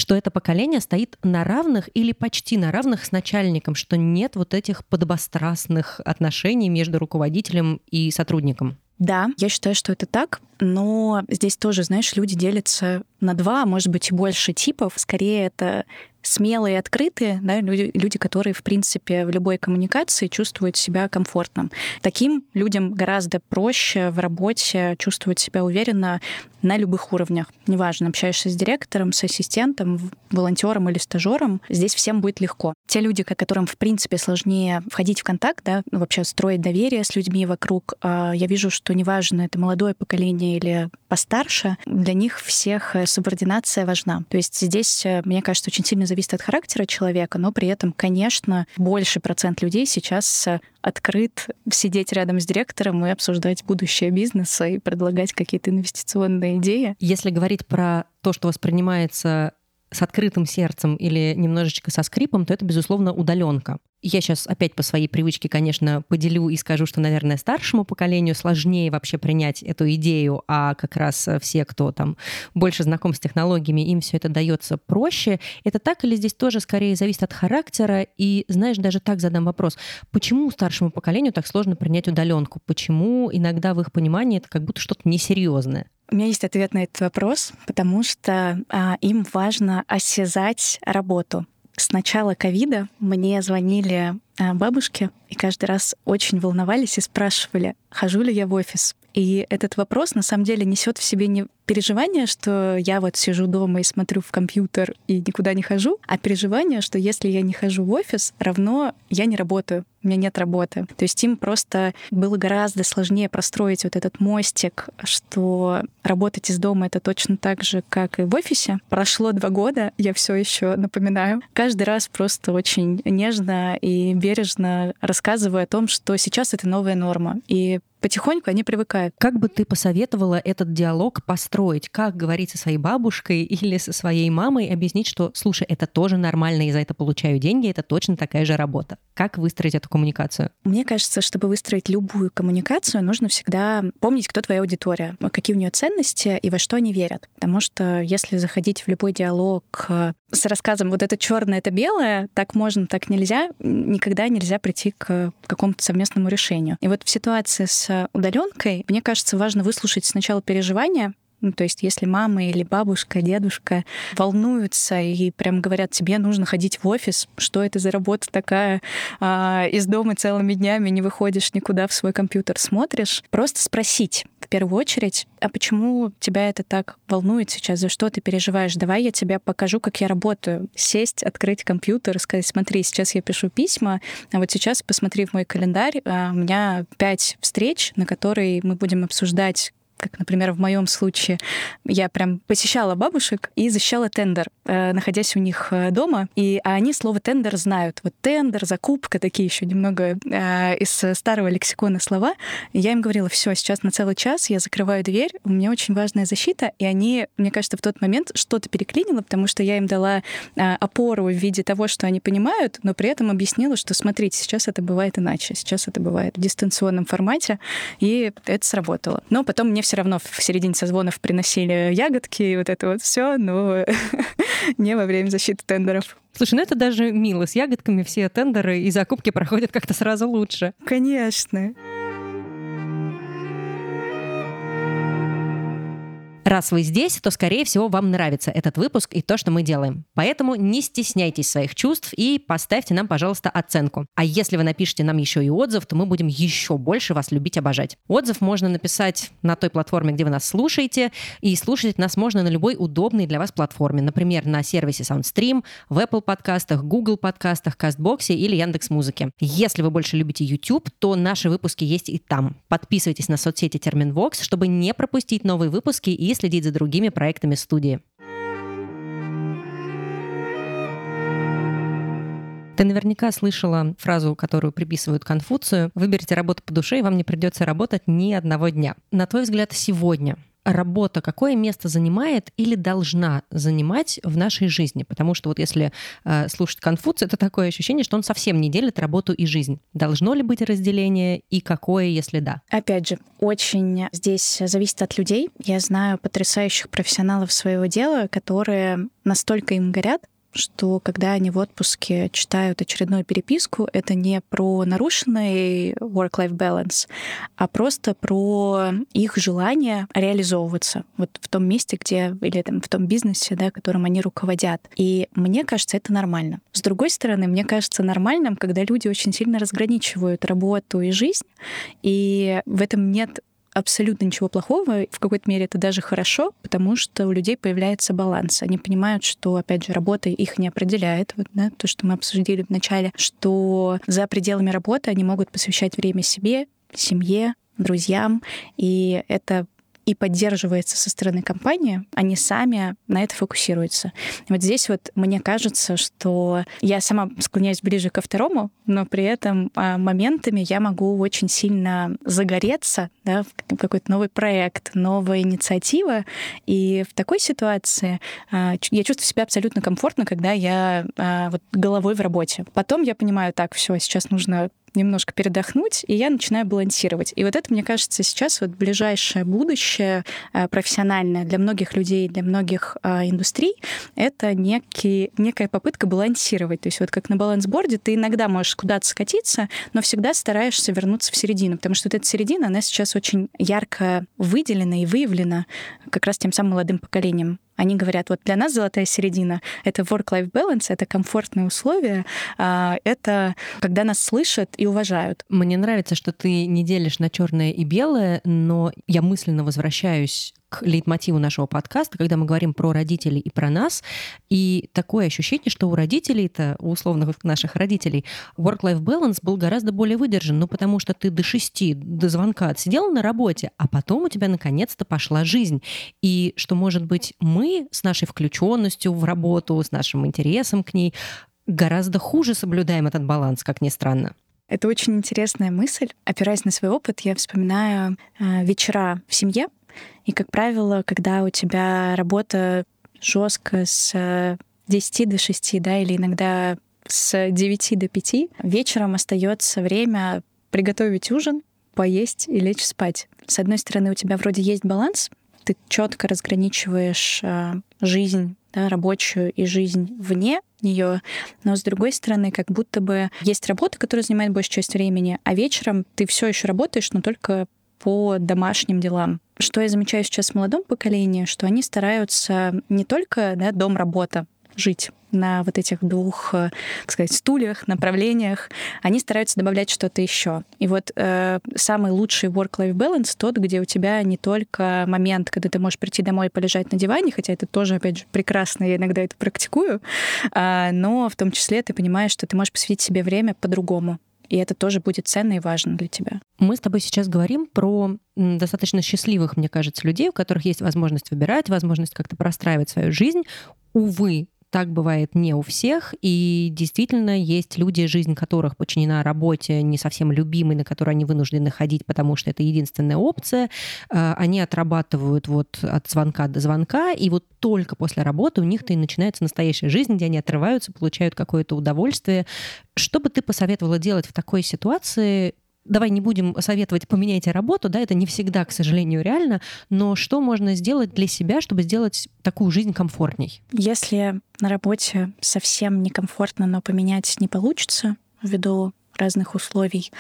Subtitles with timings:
[0.01, 4.55] что это поколение стоит на равных или почти на равных с начальником, что нет вот
[4.55, 8.79] этих подобострастных отношений между руководителем и сотрудником.
[8.99, 13.67] Да, я считаю, что это так, но здесь тоже, знаешь, люди делятся на два, а
[13.67, 14.93] может быть, и больше типов.
[14.97, 15.87] Скорее, это
[16.23, 21.71] смелые открытые, да, люди, люди, которые, в принципе, в любой коммуникации чувствуют себя комфортно.
[22.03, 26.21] Таким людям гораздо проще в работе чувствовать себя уверенно
[26.63, 27.47] на любых уровнях.
[27.67, 32.75] Неважно, общаешься с директором, с ассистентом, волонтером или стажером, здесь всем будет легко.
[32.87, 37.17] Те люди, которым, в принципе, сложнее входить в контакт, да, ну, вообще строить доверие с
[37.17, 42.95] людьми вокруг, а, я вижу, что неважно, это молодое поколение или постарше, для них всех
[42.95, 44.23] э, субординация важна.
[44.29, 47.93] То есть здесь, э, мне кажется, очень сильно зависит от характера человека, но при этом,
[47.93, 54.67] конечно, больше процент людей сейчас э, открыт сидеть рядом с директором и обсуждать будущее бизнеса
[54.67, 56.97] и предлагать какие-то инвестиционные идеи.
[56.99, 59.55] Если говорить про то, что воспринимается
[59.93, 63.79] с открытым сердцем или немножечко со скрипом, то это, безусловно, удаленка.
[64.03, 68.91] Я сейчас опять по своей привычке, конечно, поделю и скажу, что, наверное, старшему поколению сложнее
[68.91, 72.17] вообще принять эту идею, а как раз все, кто там
[72.55, 75.39] больше знаком с технологиями, им все это дается проще.
[75.65, 78.07] Это так или здесь тоже скорее зависит от характера?
[78.17, 79.77] И, знаешь, даже так задам вопрос.
[80.11, 82.61] Почему старшему поколению так сложно принять удаленку?
[82.65, 85.87] Почему иногда в их понимании это как будто что-то несерьезное?
[86.11, 91.47] У меня есть ответ на этот вопрос, потому что а, им важно осязать работу.
[91.81, 94.15] С начала ковида мне звонили
[94.55, 98.95] бабушки и каждый раз очень волновались и спрашивали, хожу ли я в офис.
[99.15, 103.47] И этот вопрос на самом деле несет в себе не переживание, что я вот сижу
[103.47, 107.53] дома и смотрю в компьютер и никуда не хожу, а переживание, что если я не
[107.53, 110.87] хожу в офис, равно я не работаю, у меня нет работы.
[110.97, 116.87] То есть им просто было гораздо сложнее простроить вот этот мостик, что работать из дома
[116.87, 118.79] это точно так же, как и в офисе.
[118.89, 121.41] Прошло два года, я все еще напоминаю.
[121.53, 127.41] Каждый раз просто очень нежно и бережно рассказываю о том, что сейчас это новая норма.
[127.49, 129.15] И потихоньку они привыкают.
[129.19, 131.89] Как бы ты посоветовала этот диалог построить?
[131.89, 136.63] Как говорить со своей бабушкой или со своей мамой, объяснить, что, слушай, это тоже нормально,
[136.63, 138.99] я за это получаю деньги, это точно такая же работа.
[139.15, 140.51] Как выстроить эту коммуникацию?
[140.65, 145.71] Мне кажется, чтобы выстроить любую коммуникацию, нужно всегда помнить, кто твоя аудитория, какие у нее
[145.71, 147.29] ценности и во что они верят.
[147.35, 152.29] Потому что если заходить в любой диалог э, с рассказом вот это черное, это белое,
[152.35, 156.79] так можно, так нельзя, никогда нельзя прийти к какому-то совместному решению.
[156.81, 161.83] И вот в ситуации с удаленкой, мне кажется, важно выслушать сначала переживания, ну, то есть,
[161.83, 163.85] если мама или бабушка, дедушка
[164.17, 168.83] волнуются и прям говорят, тебе нужно ходить в офис, что это за работа такая,
[169.21, 174.49] а, из дома целыми днями не выходишь никуда в свой компьютер смотришь, просто спросить в
[174.49, 178.75] первую очередь, а почему тебя это так волнует сейчас, за что ты переживаешь?
[178.75, 180.69] Давай я тебе покажу, как я работаю.
[180.75, 184.01] Сесть, открыть компьютер, сказать, смотри, сейчас я пишу письма,
[184.33, 188.75] а вот сейчас посмотри в мой календарь, а, у меня пять встреч, на которые мы
[188.75, 191.39] будем обсуждать как, например, в моем случае,
[191.85, 196.93] я прям посещала бабушек и защищала тендер, э, находясь у них э, дома, и они
[196.93, 198.01] слово тендер знают.
[198.03, 202.35] Вот тендер, закупка, такие еще немного э, из старого лексикона слова.
[202.73, 206.25] Я им говорила, все, сейчас на целый час я закрываю дверь, у меня очень важная
[206.25, 210.23] защита, и они, мне кажется, в тот момент что-то переклинило, потому что я им дала
[210.57, 214.83] опору в виде того, что они понимают, но при этом объяснила, что смотрите, сейчас это
[214.83, 217.59] бывает иначе, сейчас это бывает в дистанционном формате,
[217.99, 219.23] и это сработало.
[219.31, 223.37] Но потом мне все равно в середине созвонов приносили ягодки и вот это вот все,
[223.37, 223.85] но
[224.79, 226.17] не во время защиты тендеров.
[226.33, 227.47] Слушай, ну это даже мило.
[227.47, 230.75] С ягодками все тендеры и закупки проходят как-то сразу лучше.
[230.85, 231.75] Конечно.
[236.45, 240.07] Раз вы здесь, то, скорее всего, вам нравится этот выпуск и то, что мы делаем.
[240.15, 244.07] Поэтому не стесняйтесь своих чувств и поставьте нам, пожалуйста, оценку.
[244.15, 247.59] А если вы напишите нам еще и отзыв, то мы будем еще больше вас любить,
[247.59, 247.99] обожать.
[248.09, 252.49] Отзыв можно написать на той платформе, где вы нас слушаете, и слушать нас можно на
[252.49, 254.01] любой удобной для вас платформе.
[254.01, 259.31] Например, на сервисе SoundStream, в Apple подкастах, Google подкастах, CastBox или Яндекс Музыке.
[259.41, 262.57] Если вы больше любите YouTube, то наши выпуски есть и там.
[262.69, 268.01] Подписывайтесь на соцсети Терминвокс, чтобы не пропустить новые выпуски и следить за другими проектами студии.
[272.77, 277.67] Ты наверняка слышала фразу, которую приписывают Конфуцию «Выберите работу по душе, и вам не придется
[277.67, 278.97] работать ни одного дня».
[279.11, 280.39] На твой взгляд, сегодня
[280.73, 285.03] работа какое место занимает или должна занимать в нашей жизни?
[285.03, 285.93] Потому что вот если
[286.25, 289.81] э, слушать Конфуция, это такое ощущение, что он совсем не делит работу и жизнь.
[289.93, 292.63] Должно ли быть разделение и какое, если да?
[292.71, 295.51] Опять же, очень здесь зависит от людей.
[295.65, 302.29] Я знаю потрясающих профессионалов своего дела, которые настолько им горят, что когда они в отпуске
[302.33, 307.09] читают очередную переписку, это не про нарушенный work-life balance,
[307.57, 313.07] а просто про их желание реализовываться вот в том месте, где или там, в том
[313.07, 314.89] бизнесе, да, которым они руководят.
[314.97, 316.61] И мне кажется, это нормально.
[316.73, 321.47] С другой стороны, мне кажется нормальным, когда люди очень сильно разграничивают работу и жизнь,
[322.03, 323.41] и в этом нет
[323.75, 325.07] абсолютно ничего плохого.
[325.11, 328.63] В какой-то мере это даже хорошо, потому что у людей появляется баланс.
[328.63, 331.33] Они понимают, что, опять же, работа их не определяет.
[331.37, 335.97] Вот, да, то, что мы обсудили в начале, что за пределами работы они могут посвящать
[335.97, 338.43] время себе, семье, друзьям,
[338.77, 339.67] и это
[340.07, 344.13] и поддерживается со стороны компании, они сами на это фокусируются.
[344.49, 349.71] Вот здесь вот мне кажется, что я сама склоняюсь ближе ко второму, но при этом
[349.75, 356.25] а, моментами я могу очень сильно загореться да, в какой-то новый проект, новая инициатива.
[356.67, 362.15] И в такой ситуации а, я чувствую себя абсолютно комфортно, когда я а, вот головой
[362.15, 362.65] в работе.
[362.75, 367.33] Потом я понимаю, так, все, сейчас нужно немножко передохнуть, и я начинаю балансировать.
[367.37, 372.43] И вот это, мне кажется, сейчас вот ближайшее будущее э, профессиональное для многих людей, для
[372.43, 373.75] многих э, индустрий,
[374.17, 376.81] это некий, некая попытка балансировать.
[376.81, 381.33] То есть вот как на балансборде ты иногда можешь куда-то скатиться, но всегда стараешься вернуться
[381.33, 385.67] в середину, потому что вот эта середина, она сейчас очень ярко выделена и выявлена
[386.11, 387.59] как раз тем самым молодым поколением.
[387.81, 392.27] Они говорят, вот для нас золотая середина— это work-life balance, это комфортные условия,
[392.59, 395.47] а, это когда нас слышат и уважают.
[395.49, 400.83] Мне нравится, что ты не делишь на черное и белое, но я мысленно возвращаюсь к
[400.83, 404.03] лейтмотиву нашего подкаста, когда мы говорим про родителей и про нас.
[404.49, 408.25] И такое ощущение, что у родителей-то, у условных наших родителей,
[408.57, 413.11] work-life balance был гораздо более выдержан, ну потому что ты до шести, до звонка отсидела
[413.11, 415.83] на работе, а потом у тебя наконец-то пошла жизнь.
[416.23, 421.13] И что, может быть, мы с нашей включенностью в работу, с нашим интересом к ней
[421.67, 424.35] гораздо хуже соблюдаем этот баланс, как ни странно.
[424.71, 426.11] Это очень интересная мысль.
[426.25, 429.67] Опираясь на свой опыт, я вспоминаю э, вечера в семье,
[430.25, 432.85] и, как правило, когда у тебя работа
[433.21, 440.43] жестко с 10 до 6, да, или иногда с 9 до 5, вечером остается время
[440.71, 441.63] приготовить ужин,
[441.95, 443.29] поесть и лечь спать.
[443.47, 445.31] С одной стороны, у тебя вроде есть баланс,
[445.65, 451.23] ты четко разграничиваешь э, жизнь да, рабочую и жизнь вне нее,
[451.65, 455.55] но с другой стороны, как будто бы есть работа, которая занимает большую часть времени, а
[455.55, 457.67] вечером ты все еще работаешь, но только
[457.99, 459.41] по домашним делам.
[459.61, 465.11] Что я замечаю сейчас в молодом поколении, что они стараются не только да, дом-работа жить
[465.33, 466.71] на вот этих двух, э,
[467.03, 468.71] так сказать, стульях, направлениях,
[469.03, 470.63] они стараются добавлять что-то еще.
[470.79, 475.69] И вот э, самый лучший work-life balance тот, где у тебя не только момент, когда
[475.69, 478.97] ты можешь прийти домой и полежать на диване, хотя это тоже, опять же, прекрасно, я
[478.97, 480.01] иногда это практикую,
[480.53, 484.19] э, но в том числе ты понимаешь, что ты можешь посвятить себе время по-другому
[484.51, 486.41] и это тоже будет ценно и важно для тебя.
[486.59, 491.31] Мы с тобой сейчас говорим про достаточно счастливых, мне кажется, людей, у которых есть возможность
[491.31, 493.43] выбирать, возможность как-то простраивать свою жизнь.
[493.93, 499.99] Увы, так бывает не у всех, и действительно есть люди, жизнь которых подчинена работе не
[499.99, 503.69] совсем любимой, на которую они вынуждены ходить, потому что это единственная опция.
[504.11, 508.93] А, они отрабатывают вот от звонка до звонка, и вот только после работы у них-то
[508.93, 512.47] и начинается настоящая жизнь, где они отрываются, получают какое-то удовольствие.
[512.97, 515.55] Что бы ты посоветовала делать в такой ситуации,
[515.91, 520.41] давай не будем советовать поменяйте работу, да, это не всегда, к сожалению, реально, но что
[520.41, 523.61] можно сделать для себя, чтобы сделать такую жизнь комфортней?
[523.73, 530.11] Если на работе совсем некомфортно, но поменять не получится ввиду разных условий,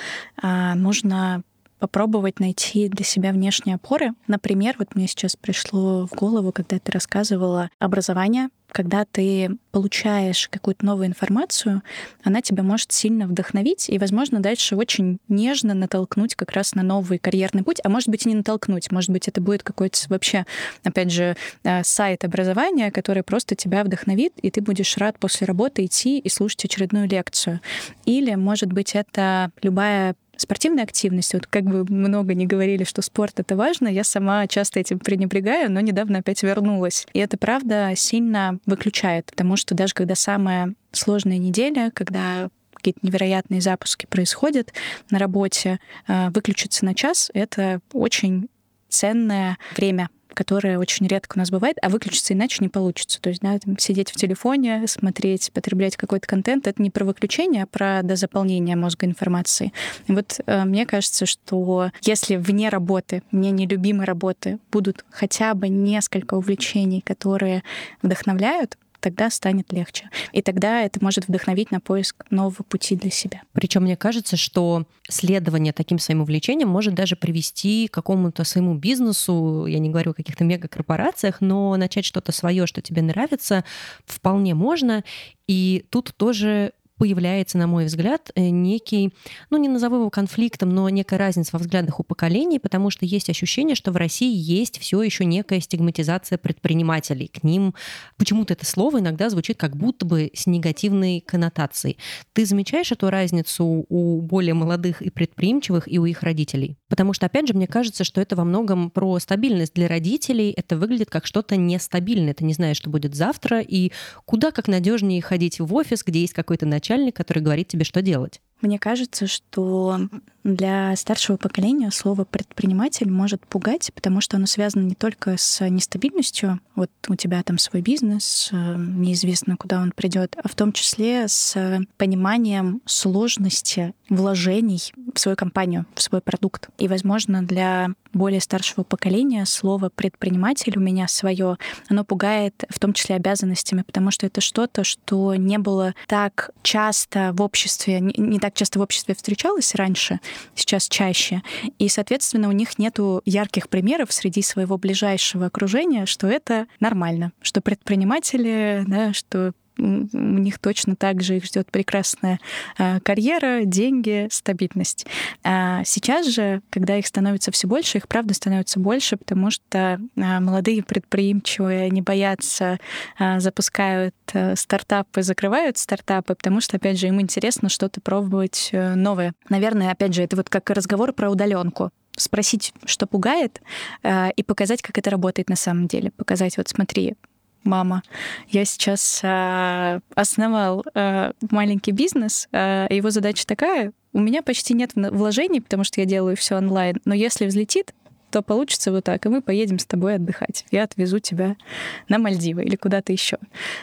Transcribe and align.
а, 0.42 0.74
нужно 0.74 1.42
попробовать 1.78 2.40
найти 2.40 2.88
для 2.88 3.04
себя 3.04 3.32
внешние 3.32 3.76
опоры. 3.76 4.12
Например, 4.26 4.76
вот 4.78 4.94
мне 4.94 5.08
сейчас 5.08 5.34
пришло 5.34 6.06
в 6.06 6.14
голову, 6.14 6.52
когда 6.52 6.78
ты 6.78 6.92
рассказывала 6.92 7.70
образование, 7.78 8.50
когда 8.72 9.04
ты 9.04 9.56
получаешь 9.72 10.48
какую-то 10.48 10.84
новую 10.84 11.06
информацию, 11.06 11.82
она 12.22 12.42
тебя 12.42 12.62
может 12.62 12.92
сильно 12.92 13.26
вдохновить 13.26 13.88
и, 13.88 13.98
возможно, 13.98 14.40
дальше 14.40 14.76
очень 14.76 15.18
нежно 15.28 15.74
натолкнуть 15.74 16.34
как 16.34 16.52
раз 16.52 16.74
на 16.74 16.82
новый 16.82 17.18
карьерный 17.18 17.62
путь, 17.62 17.80
а 17.84 17.88
может 17.88 18.08
быть 18.08 18.26
и 18.26 18.28
не 18.28 18.34
натолкнуть, 18.34 18.90
может 18.90 19.10
быть 19.10 19.28
это 19.28 19.40
будет 19.40 19.62
какой-то 19.62 19.98
вообще, 20.08 20.44
опять 20.84 21.10
же, 21.10 21.36
э, 21.62 21.82
сайт 21.84 22.24
образования, 22.24 22.90
который 22.90 23.22
просто 23.22 23.54
тебя 23.54 23.84
вдохновит, 23.84 24.32
и 24.42 24.50
ты 24.50 24.60
будешь 24.60 24.96
рад 24.96 25.18
после 25.18 25.46
работы 25.46 25.84
идти 25.84 26.18
и 26.18 26.28
слушать 26.28 26.64
очередную 26.64 27.08
лекцию. 27.08 27.60
Или, 28.04 28.34
может 28.34 28.72
быть, 28.72 28.94
это 28.94 29.50
любая 29.62 30.14
спортивной 30.40 30.82
активности. 30.82 31.36
Вот 31.36 31.46
как 31.46 31.64
бы 31.64 31.84
много 31.88 32.34
не 32.34 32.46
говорили, 32.46 32.84
что 32.84 33.02
спорт 33.02 33.40
это 33.40 33.56
важно, 33.56 33.88
я 33.88 34.04
сама 34.04 34.46
часто 34.46 34.80
этим 34.80 34.98
пренебрегаю, 34.98 35.70
но 35.70 35.80
недавно 35.80 36.18
опять 36.18 36.42
вернулась. 36.42 37.06
И 37.12 37.18
это 37.18 37.36
правда 37.36 37.92
сильно 37.96 38.58
выключает, 38.66 39.26
потому 39.26 39.56
что 39.56 39.74
даже 39.74 39.94
когда 39.94 40.14
самая 40.14 40.74
сложная 40.92 41.38
неделя, 41.38 41.90
когда 41.94 42.48
какие-то 42.74 43.00
невероятные 43.02 43.60
запуски 43.60 44.06
происходят 44.06 44.72
на 45.10 45.18
работе, 45.18 45.78
а, 46.06 46.30
выключиться 46.30 46.84
на 46.84 46.94
час— 46.94 47.30
это 47.34 47.80
очень 47.92 48.48
ценное 48.88 49.58
время 49.76 50.08
которое 50.34 50.78
очень 50.78 51.06
редко 51.06 51.36
у 51.36 51.38
нас 51.38 51.50
бывает, 51.50 51.76
а 51.82 51.88
выключиться 51.88 52.34
иначе 52.34 52.58
не 52.60 52.68
получится. 52.68 53.20
То 53.20 53.30
есть, 53.30 53.40
да, 53.40 53.58
там, 53.58 53.78
сидеть 53.78 54.10
в 54.10 54.16
телефоне, 54.16 54.86
смотреть, 54.86 55.52
потреблять 55.52 55.96
какой-то 55.96 56.26
контент, 56.26 56.66
это 56.66 56.80
не 56.82 56.90
про 56.90 57.04
выключение, 57.04 57.64
а 57.64 57.66
про 57.66 58.02
дозаполнение 58.02 58.76
мозга 58.76 59.06
информации. 59.06 59.72
И 60.06 60.12
вот 60.12 60.40
э, 60.46 60.64
мне 60.64 60.86
кажется, 60.86 61.26
что 61.26 61.90
если 62.02 62.36
вне 62.36 62.68
работы, 62.68 63.22
мне 63.30 63.50
нелюбимой 63.50 64.06
работы, 64.06 64.58
будут 64.70 65.04
хотя 65.10 65.54
бы 65.54 65.68
несколько 65.68 66.34
увлечений, 66.34 67.00
которые 67.00 67.62
вдохновляют, 68.02 68.76
тогда 69.00 69.30
станет 69.30 69.72
легче. 69.72 70.10
И 70.32 70.42
тогда 70.42 70.82
это 70.82 71.02
может 71.02 71.28
вдохновить 71.28 71.70
на 71.70 71.80
поиск 71.80 72.24
нового 72.30 72.62
пути 72.62 72.96
для 72.96 73.10
себя. 73.10 73.42
Причем 73.52 73.82
мне 73.82 73.96
кажется, 73.96 74.36
что 74.36 74.86
следование 75.08 75.72
таким 75.72 75.98
своим 75.98 76.20
увлечениям 76.20 76.68
может 76.68 76.94
даже 76.94 77.16
привести 77.16 77.88
к 77.88 77.94
какому-то 77.94 78.44
своему 78.44 78.74
бизнесу, 78.74 79.66
я 79.66 79.78
не 79.78 79.90
говорю 79.90 80.12
о 80.12 80.14
каких-то 80.14 80.44
мегакорпорациях, 80.44 81.40
но 81.40 81.76
начать 81.76 82.04
что-то 82.04 82.32
свое, 82.32 82.66
что 82.66 82.82
тебе 82.82 83.02
нравится, 83.02 83.64
вполне 84.06 84.54
можно. 84.54 85.04
И 85.46 85.84
тут 85.90 86.14
тоже 86.16 86.72
появляется, 87.00 87.56
на 87.56 87.66
мой 87.66 87.86
взгляд, 87.86 88.30
э, 88.34 88.50
некий, 88.50 89.14
ну 89.48 89.56
не 89.56 89.70
назову 89.70 89.96
его 89.96 90.10
конфликтом, 90.10 90.68
но 90.68 90.86
некая 90.90 91.16
разница 91.16 91.48
во 91.54 91.58
взглядах 91.58 91.98
у 91.98 92.02
поколений, 92.02 92.58
потому 92.58 92.90
что 92.90 93.06
есть 93.06 93.30
ощущение, 93.30 93.74
что 93.74 93.90
в 93.90 93.96
России 93.96 94.30
есть 94.30 94.78
все 94.78 95.02
еще 95.02 95.24
некая 95.24 95.60
стигматизация 95.60 96.36
предпринимателей. 96.36 97.28
К 97.28 97.42
ним 97.42 97.74
почему-то 98.18 98.52
это 98.52 98.66
слово 98.66 99.00
иногда 99.00 99.30
звучит 99.30 99.56
как 99.56 99.78
будто 99.78 100.04
бы 100.04 100.30
с 100.34 100.46
негативной 100.46 101.24
коннотацией. 101.26 101.96
Ты 102.34 102.44
замечаешь 102.44 102.92
эту 102.92 103.08
разницу 103.08 103.86
у 103.88 104.20
более 104.20 104.52
молодых 104.52 105.00
и 105.00 105.08
предприимчивых 105.08 105.90
и 105.90 105.98
у 105.98 106.04
их 106.04 106.22
родителей? 106.22 106.76
Потому 106.90 107.14
что, 107.14 107.24
опять 107.24 107.48
же, 107.48 107.54
мне 107.54 107.66
кажется, 107.66 108.04
что 108.04 108.20
это 108.20 108.36
во 108.36 108.44
многом 108.44 108.90
про 108.90 109.18
стабильность 109.20 109.72
для 109.72 109.88
родителей. 109.88 110.52
Это 110.54 110.76
выглядит 110.76 111.08
как 111.08 111.24
что-то 111.24 111.56
нестабильное. 111.56 112.34
Ты 112.34 112.44
не 112.44 112.52
знаешь, 112.52 112.76
что 112.76 112.90
будет 112.90 113.14
завтра, 113.14 113.60
и 113.60 113.90
куда 114.26 114.50
как 114.50 114.68
надежнее 114.68 115.22
ходить 115.22 115.60
в 115.60 115.74
офис, 115.74 116.04
где 116.04 116.20
есть 116.20 116.34
какой-то 116.34 116.66
начальник, 116.66 116.89
начальник, 116.90 117.16
который 117.16 117.42
говорит 117.42 117.68
тебе, 117.68 117.84
что 117.84 118.02
делать. 118.02 118.40
Мне 118.60 118.78
кажется, 118.78 119.26
что 119.26 120.00
для 120.44 120.94
старшего 120.96 121.36
поколения 121.36 121.90
слово 121.90 122.24
предприниматель 122.24 123.10
может 123.10 123.46
пугать, 123.46 123.90
потому 123.94 124.20
что 124.20 124.36
оно 124.36 124.46
связано 124.46 124.82
не 124.82 124.94
только 124.94 125.36
с 125.36 125.66
нестабильностью, 125.68 126.60
вот 126.74 126.90
у 127.08 127.14
тебя 127.14 127.42
там 127.42 127.58
свой 127.58 127.82
бизнес, 127.82 128.50
э, 128.52 128.74
неизвестно, 128.76 129.56
куда 129.56 129.80
он 129.80 129.92
придет, 129.92 130.36
а 130.42 130.48
в 130.48 130.54
том 130.54 130.72
числе 130.72 131.28
с 131.28 131.80
пониманием 131.98 132.80
сложности 132.86 133.94
вложений 134.08 134.92
в 135.14 135.18
свою 135.18 135.36
компанию, 135.36 135.86
в 135.94 136.02
свой 136.02 136.20
продукт. 136.20 136.68
И, 136.78 136.88
возможно, 136.88 137.42
для 137.42 137.90
более 138.12 138.40
старшего 138.40 138.82
поколения 138.82 139.44
слово 139.46 139.88
предприниматель 139.88 140.76
у 140.76 140.80
меня 140.80 141.06
свое, 141.06 141.58
оно 141.88 142.04
пугает 142.04 142.64
в 142.68 142.78
том 142.78 142.92
числе 142.92 143.16
обязанностями, 143.16 143.82
потому 143.82 144.10
что 144.10 144.26
это 144.26 144.40
что-то, 144.40 144.84
что 144.84 145.34
не 145.34 145.58
было 145.58 145.94
так 146.06 146.50
часто 146.62 147.32
в 147.34 147.42
обществе, 147.42 148.00
не 148.00 148.38
так 148.38 148.54
часто 148.54 148.78
в 148.78 148.82
обществе 148.82 149.14
встречалось 149.14 149.74
раньше, 149.74 150.20
сейчас 150.54 150.88
чаще. 150.88 151.42
И, 151.78 151.88
соответственно, 151.88 152.48
у 152.48 152.52
них 152.52 152.78
нету 152.78 153.22
ярких 153.24 153.68
примеров 153.68 154.12
среди 154.12 154.42
своего 154.42 154.78
ближайшего 154.78 155.46
окружения, 155.46 156.06
что 156.06 156.26
это 156.26 156.66
нормально, 156.80 157.32
что 157.42 157.60
предприниматели, 157.60 158.84
да, 158.86 159.12
что 159.12 159.52
у 159.80 160.16
них 160.16 160.58
точно 160.58 160.96
так 160.96 161.22
же 161.22 161.36
их 161.36 161.44
ждет 161.44 161.70
прекрасная 161.70 162.38
а, 162.78 163.00
карьера, 163.00 163.64
деньги, 163.64 164.28
стабильность. 164.30 165.06
А 165.42 165.82
сейчас 165.84 166.26
же, 166.26 166.62
когда 166.70 166.96
их 166.96 167.06
становится 167.06 167.50
все 167.50 167.66
больше, 167.66 167.98
их 167.98 168.08
правда 168.08 168.34
становится 168.34 168.78
больше, 168.80 169.16
потому 169.16 169.50
что 169.50 170.00
а, 170.16 170.40
молодые 170.40 170.82
предприимчивые 170.82 171.90
не 171.90 172.02
боятся, 172.02 172.78
а, 173.18 173.40
запускают 173.40 174.14
а, 174.32 174.54
стартапы, 174.56 175.22
закрывают 175.22 175.78
стартапы, 175.78 176.34
потому 176.34 176.60
что, 176.60 176.76
опять 176.76 176.98
же, 176.98 177.08
им 177.08 177.20
интересно 177.20 177.68
что-то 177.68 178.00
пробовать 178.00 178.70
э, 178.72 178.94
новое. 178.94 179.34
Наверное, 179.48 179.90
опять 179.90 180.14
же, 180.14 180.22
это 180.22 180.36
вот 180.36 180.48
как 180.48 180.70
разговор 180.70 181.12
про 181.12 181.30
удаленку 181.30 181.90
спросить, 182.16 182.74
что 182.84 183.06
пугает, 183.06 183.62
и 184.04 184.42
показать, 184.42 184.82
как 184.82 184.98
это 184.98 185.08
работает 185.08 185.48
на 185.48 185.56
самом 185.56 185.86
деле. 185.86 186.10
Показать, 186.10 186.58
вот 186.58 186.68
смотри, 186.68 187.14
мама. 187.64 188.02
Я 188.48 188.64
сейчас 188.64 189.20
э, 189.22 190.00
основал 190.14 190.84
э, 190.94 191.32
маленький 191.50 191.92
бизнес. 191.92 192.48
Э, 192.52 192.86
его 192.90 193.10
задача 193.10 193.46
такая: 193.46 193.92
у 194.12 194.20
меня 194.20 194.42
почти 194.42 194.74
нет 194.74 194.92
вложений, 194.94 195.62
потому 195.62 195.84
что 195.84 196.00
я 196.00 196.06
делаю 196.06 196.36
все 196.36 196.56
онлайн. 196.56 196.96
Но 197.04 197.14
если 197.14 197.46
взлетит, 197.46 197.94
то 198.30 198.42
получится 198.42 198.92
вот 198.92 199.04
так, 199.04 199.26
и 199.26 199.28
мы 199.28 199.42
поедем 199.42 199.80
с 199.80 199.86
тобой 199.86 200.14
отдыхать. 200.14 200.64
Я 200.70 200.84
отвезу 200.84 201.18
тебя 201.18 201.56
на 202.08 202.18
Мальдивы 202.18 202.62
или 202.62 202.76
куда-то 202.76 203.12
еще. 203.12 203.38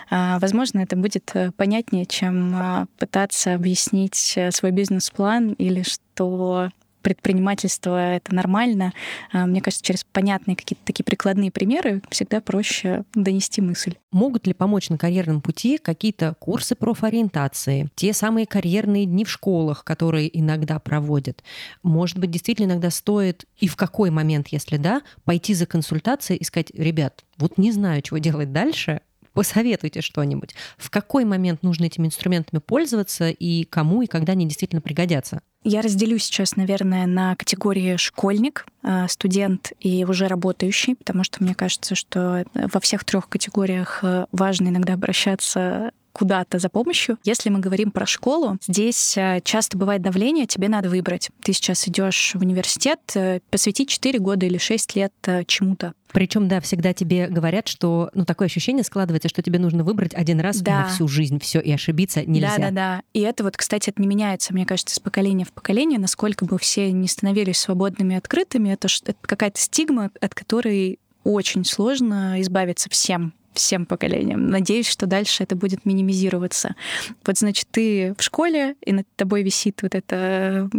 А, 0.10 0.40
возможно, 0.40 0.80
это 0.80 0.96
будет 0.96 1.34
понятнее, 1.58 2.06
чем 2.06 2.54
а, 2.56 2.86
пытаться 2.98 3.54
объяснить 3.56 4.38
свой 4.52 4.72
бизнес-план 4.72 5.52
или 5.54 5.84
что 5.84 6.72
предпринимательство— 7.08 8.16
это 8.16 8.36
нормально. 8.36 8.92
А, 9.32 9.46
мне 9.46 9.62
кажется, 9.62 9.84
через 9.84 10.04
понятные 10.04 10.58
какие-то 10.58 10.84
такие 10.84 11.06
прикладные 11.06 11.52
примеры 11.52 12.02
всегда 12.10 12.42
проще 12.42 13.06
донести 13.16 13.62
мысль. 13.62 13.96
Могут 14.12 14.46
ли 14.46 14.54
помочь 14.54 14.90
на 14.90 14.98
карьерном 14.98 15.42
пути 15.42 15.78
какие-то 15.78 16.36
курсы 16.40 16.76
профориентации, 16.76 17.90
те 17.96 18.12
самые 18.12 18.46
карьерные 18.46 19.06
дни 19.06 19.24
в 19.24 19.30
школах, 19.30 19.86
которые 19.86 20.38
иногда 20.38 20.80
проводят? 20.80 21.44
Может 21.82 22.18
быть, 22.18 22.32
действительно 22.32 22.72
иногда 22.72 22.90
стоит 22.90 23.46
и 23.58 23.68
в 23.68 23.78
какой 23.78 24.10
момент, 24.10 24.50
если 24.50 24.76
да, 24.76 25.02
пойти 25.24 25.54
за 25.54 25.66
консультацией 25.66 26.40
и 26.40 26.44
сказать, 26.44 26.72
ребят, 26.74 27.24
вот 27.38 27.58
не 27.58 27.72
знаю, 27.72 28.02
чего 28.02 28.18
делать 28.18 28.52
дальше, 28.52 29.02
посоветуйте 29.38 30.02
что-нибудь. 30.02 30.56
В 30.78 30.90
какой 30.90 31.24
момент 31.24 31.62
нужно 31.62 31.86
этими 31.86 32.08
инструментами 32.08 32.60
пользоваться 32.60 33.30
и 33.30 33.66
кому 33.66 34.02
и 34.02 34.08
когда 34.08 34.32
они 34.32 34.48
действительно 34.48 34.82
пригодятся? 34.82 35.42
Я 35.64 35.82
разделю 35.82 36.18
сейчас, 36.18 36.56
наверное, 36.56 37.06
на 37.06 37.36
категории 37.36 37.98
школьник, 37.98 38.66
э, 38.84 39.06
студент 39.08 39.74
и 39.80 40.06
уже 40.06 40.28
работающий, 40.28 40.96
потому 40.96 41.24
что 41.24 41.44
мне 41.44 41.54
кажется, 41.54 41.94
что 41.94 42.46
во 42.54 42.80
всех 42.80 43.04
трех 43.04 43.30
категориях 43.30 44.00
э, 44.02 44.26
важно 44.32 44.70
иногда 44.70 44.94
обращаться 44.94 45.92
куда-то 46.18 46.58
за 46.58 46.70
помощью. 46.70 47.18
Если 47.24 47.50
мы 47.50 47.60
говорим 47.60 47.92
про 47.92 48.08
школу, 48.08 48.58
здесь 48.68 49.16
э, 49.18 49.40
часто 49.44 49.78
бывает 49.78 50.02
давление, 50.02 50.48
тебе 50.48 50.68
надо 50.68 50.90
выбрать. 50.90 51.30
Ты 51.44 51.54
сейчас 51.54 51.88
идешь 51.88 52.32
в 52.34 52.42
университет, 52.42 53.00
э, 53.14 53.40
посвятить 53.52 53.90
4 53.90 54.18
года 54.18 54.48
или 54.48 54.58
6 54.58 54.96
лет 54.96 55.14
э, 55.28 55.44
чему-то. 55.46 55.94
Причем, 56.12 56.48
да, 56.48 56.60
всегда 56.60 56.94
тебе 56.94 57.28
говорят, 57.28 57.68
что 57.68 58.10
ну, 58.16 58.26
такое 58.26 58.48
ощущение 58.48 58.84
складывается, 58.84 59.30
что 59.30 59.44
тебе 59.44 59.60
нужно 59.60 59.84
выбрать 59.84 60.16
один 60.16 60.40
раз 60.40 60.62
да. 60.62 60.82
на 60.82 60.88
всю 60.88 61.08
жизнь 61.08 61.40
все, 61.40 61.60
и 61.60 61.72
ошибиться 61.72 62.26
нельзя. 62.26 62.56
Да, 62.58 62.64
да, 62.64 62.72
да. 62.72 63.02
И 63.14 63.20
это 63.20 63.44
вот, 63.44 63.56
кстати, 63.56 63.92
это 63.92 64.02
не 64.02 64.08
меняется, 64.08 64.54
мне 64.54 64.66
кажется, 64.66 64.96
с 64.96 65.00
поколения 65.00 65.46
в 65.46 65.52
поколение. 65.52 66.00
Насколько 66.00 66.46
бы 66.46 66.58
все 66.58 66.92
не 66.92 67.08
становились 67.08 67.60
свободными 67.60 68.16
и 68.16 68.18
открытыми, 68.18 68.70
это, 68.70 68.88
это 69.06 69.18
какая-то 69.22 69.60
стигма, 69.60 70.10
от 70.20 70.34
которой 70.34 70.98
очень 71.24 71.66
сложно 71.66 72.42
избавиться 72.42 72.90
всем 72.90 73.34
всем 73.58 73.86
поколениям. 73.86 74.48
Надеюсь, 74.48 74.88
что 74.88 75.06
дальше 75.06 75.44
это 75.44 75.56
будет 75.56 75.86
минимизироваться. 75.86 76.76
Вот, 77.26 77.38
значит, 77.38 77.68
ты 77.72 78.16
в 78.18 78.24
школе, 78.24 78.76
и 78.82 78.94
над 78.94 79.08
тобой 79.16 79.44
висит 79.44 79.82
вот 79.82 79.96
эта 79.96 80.70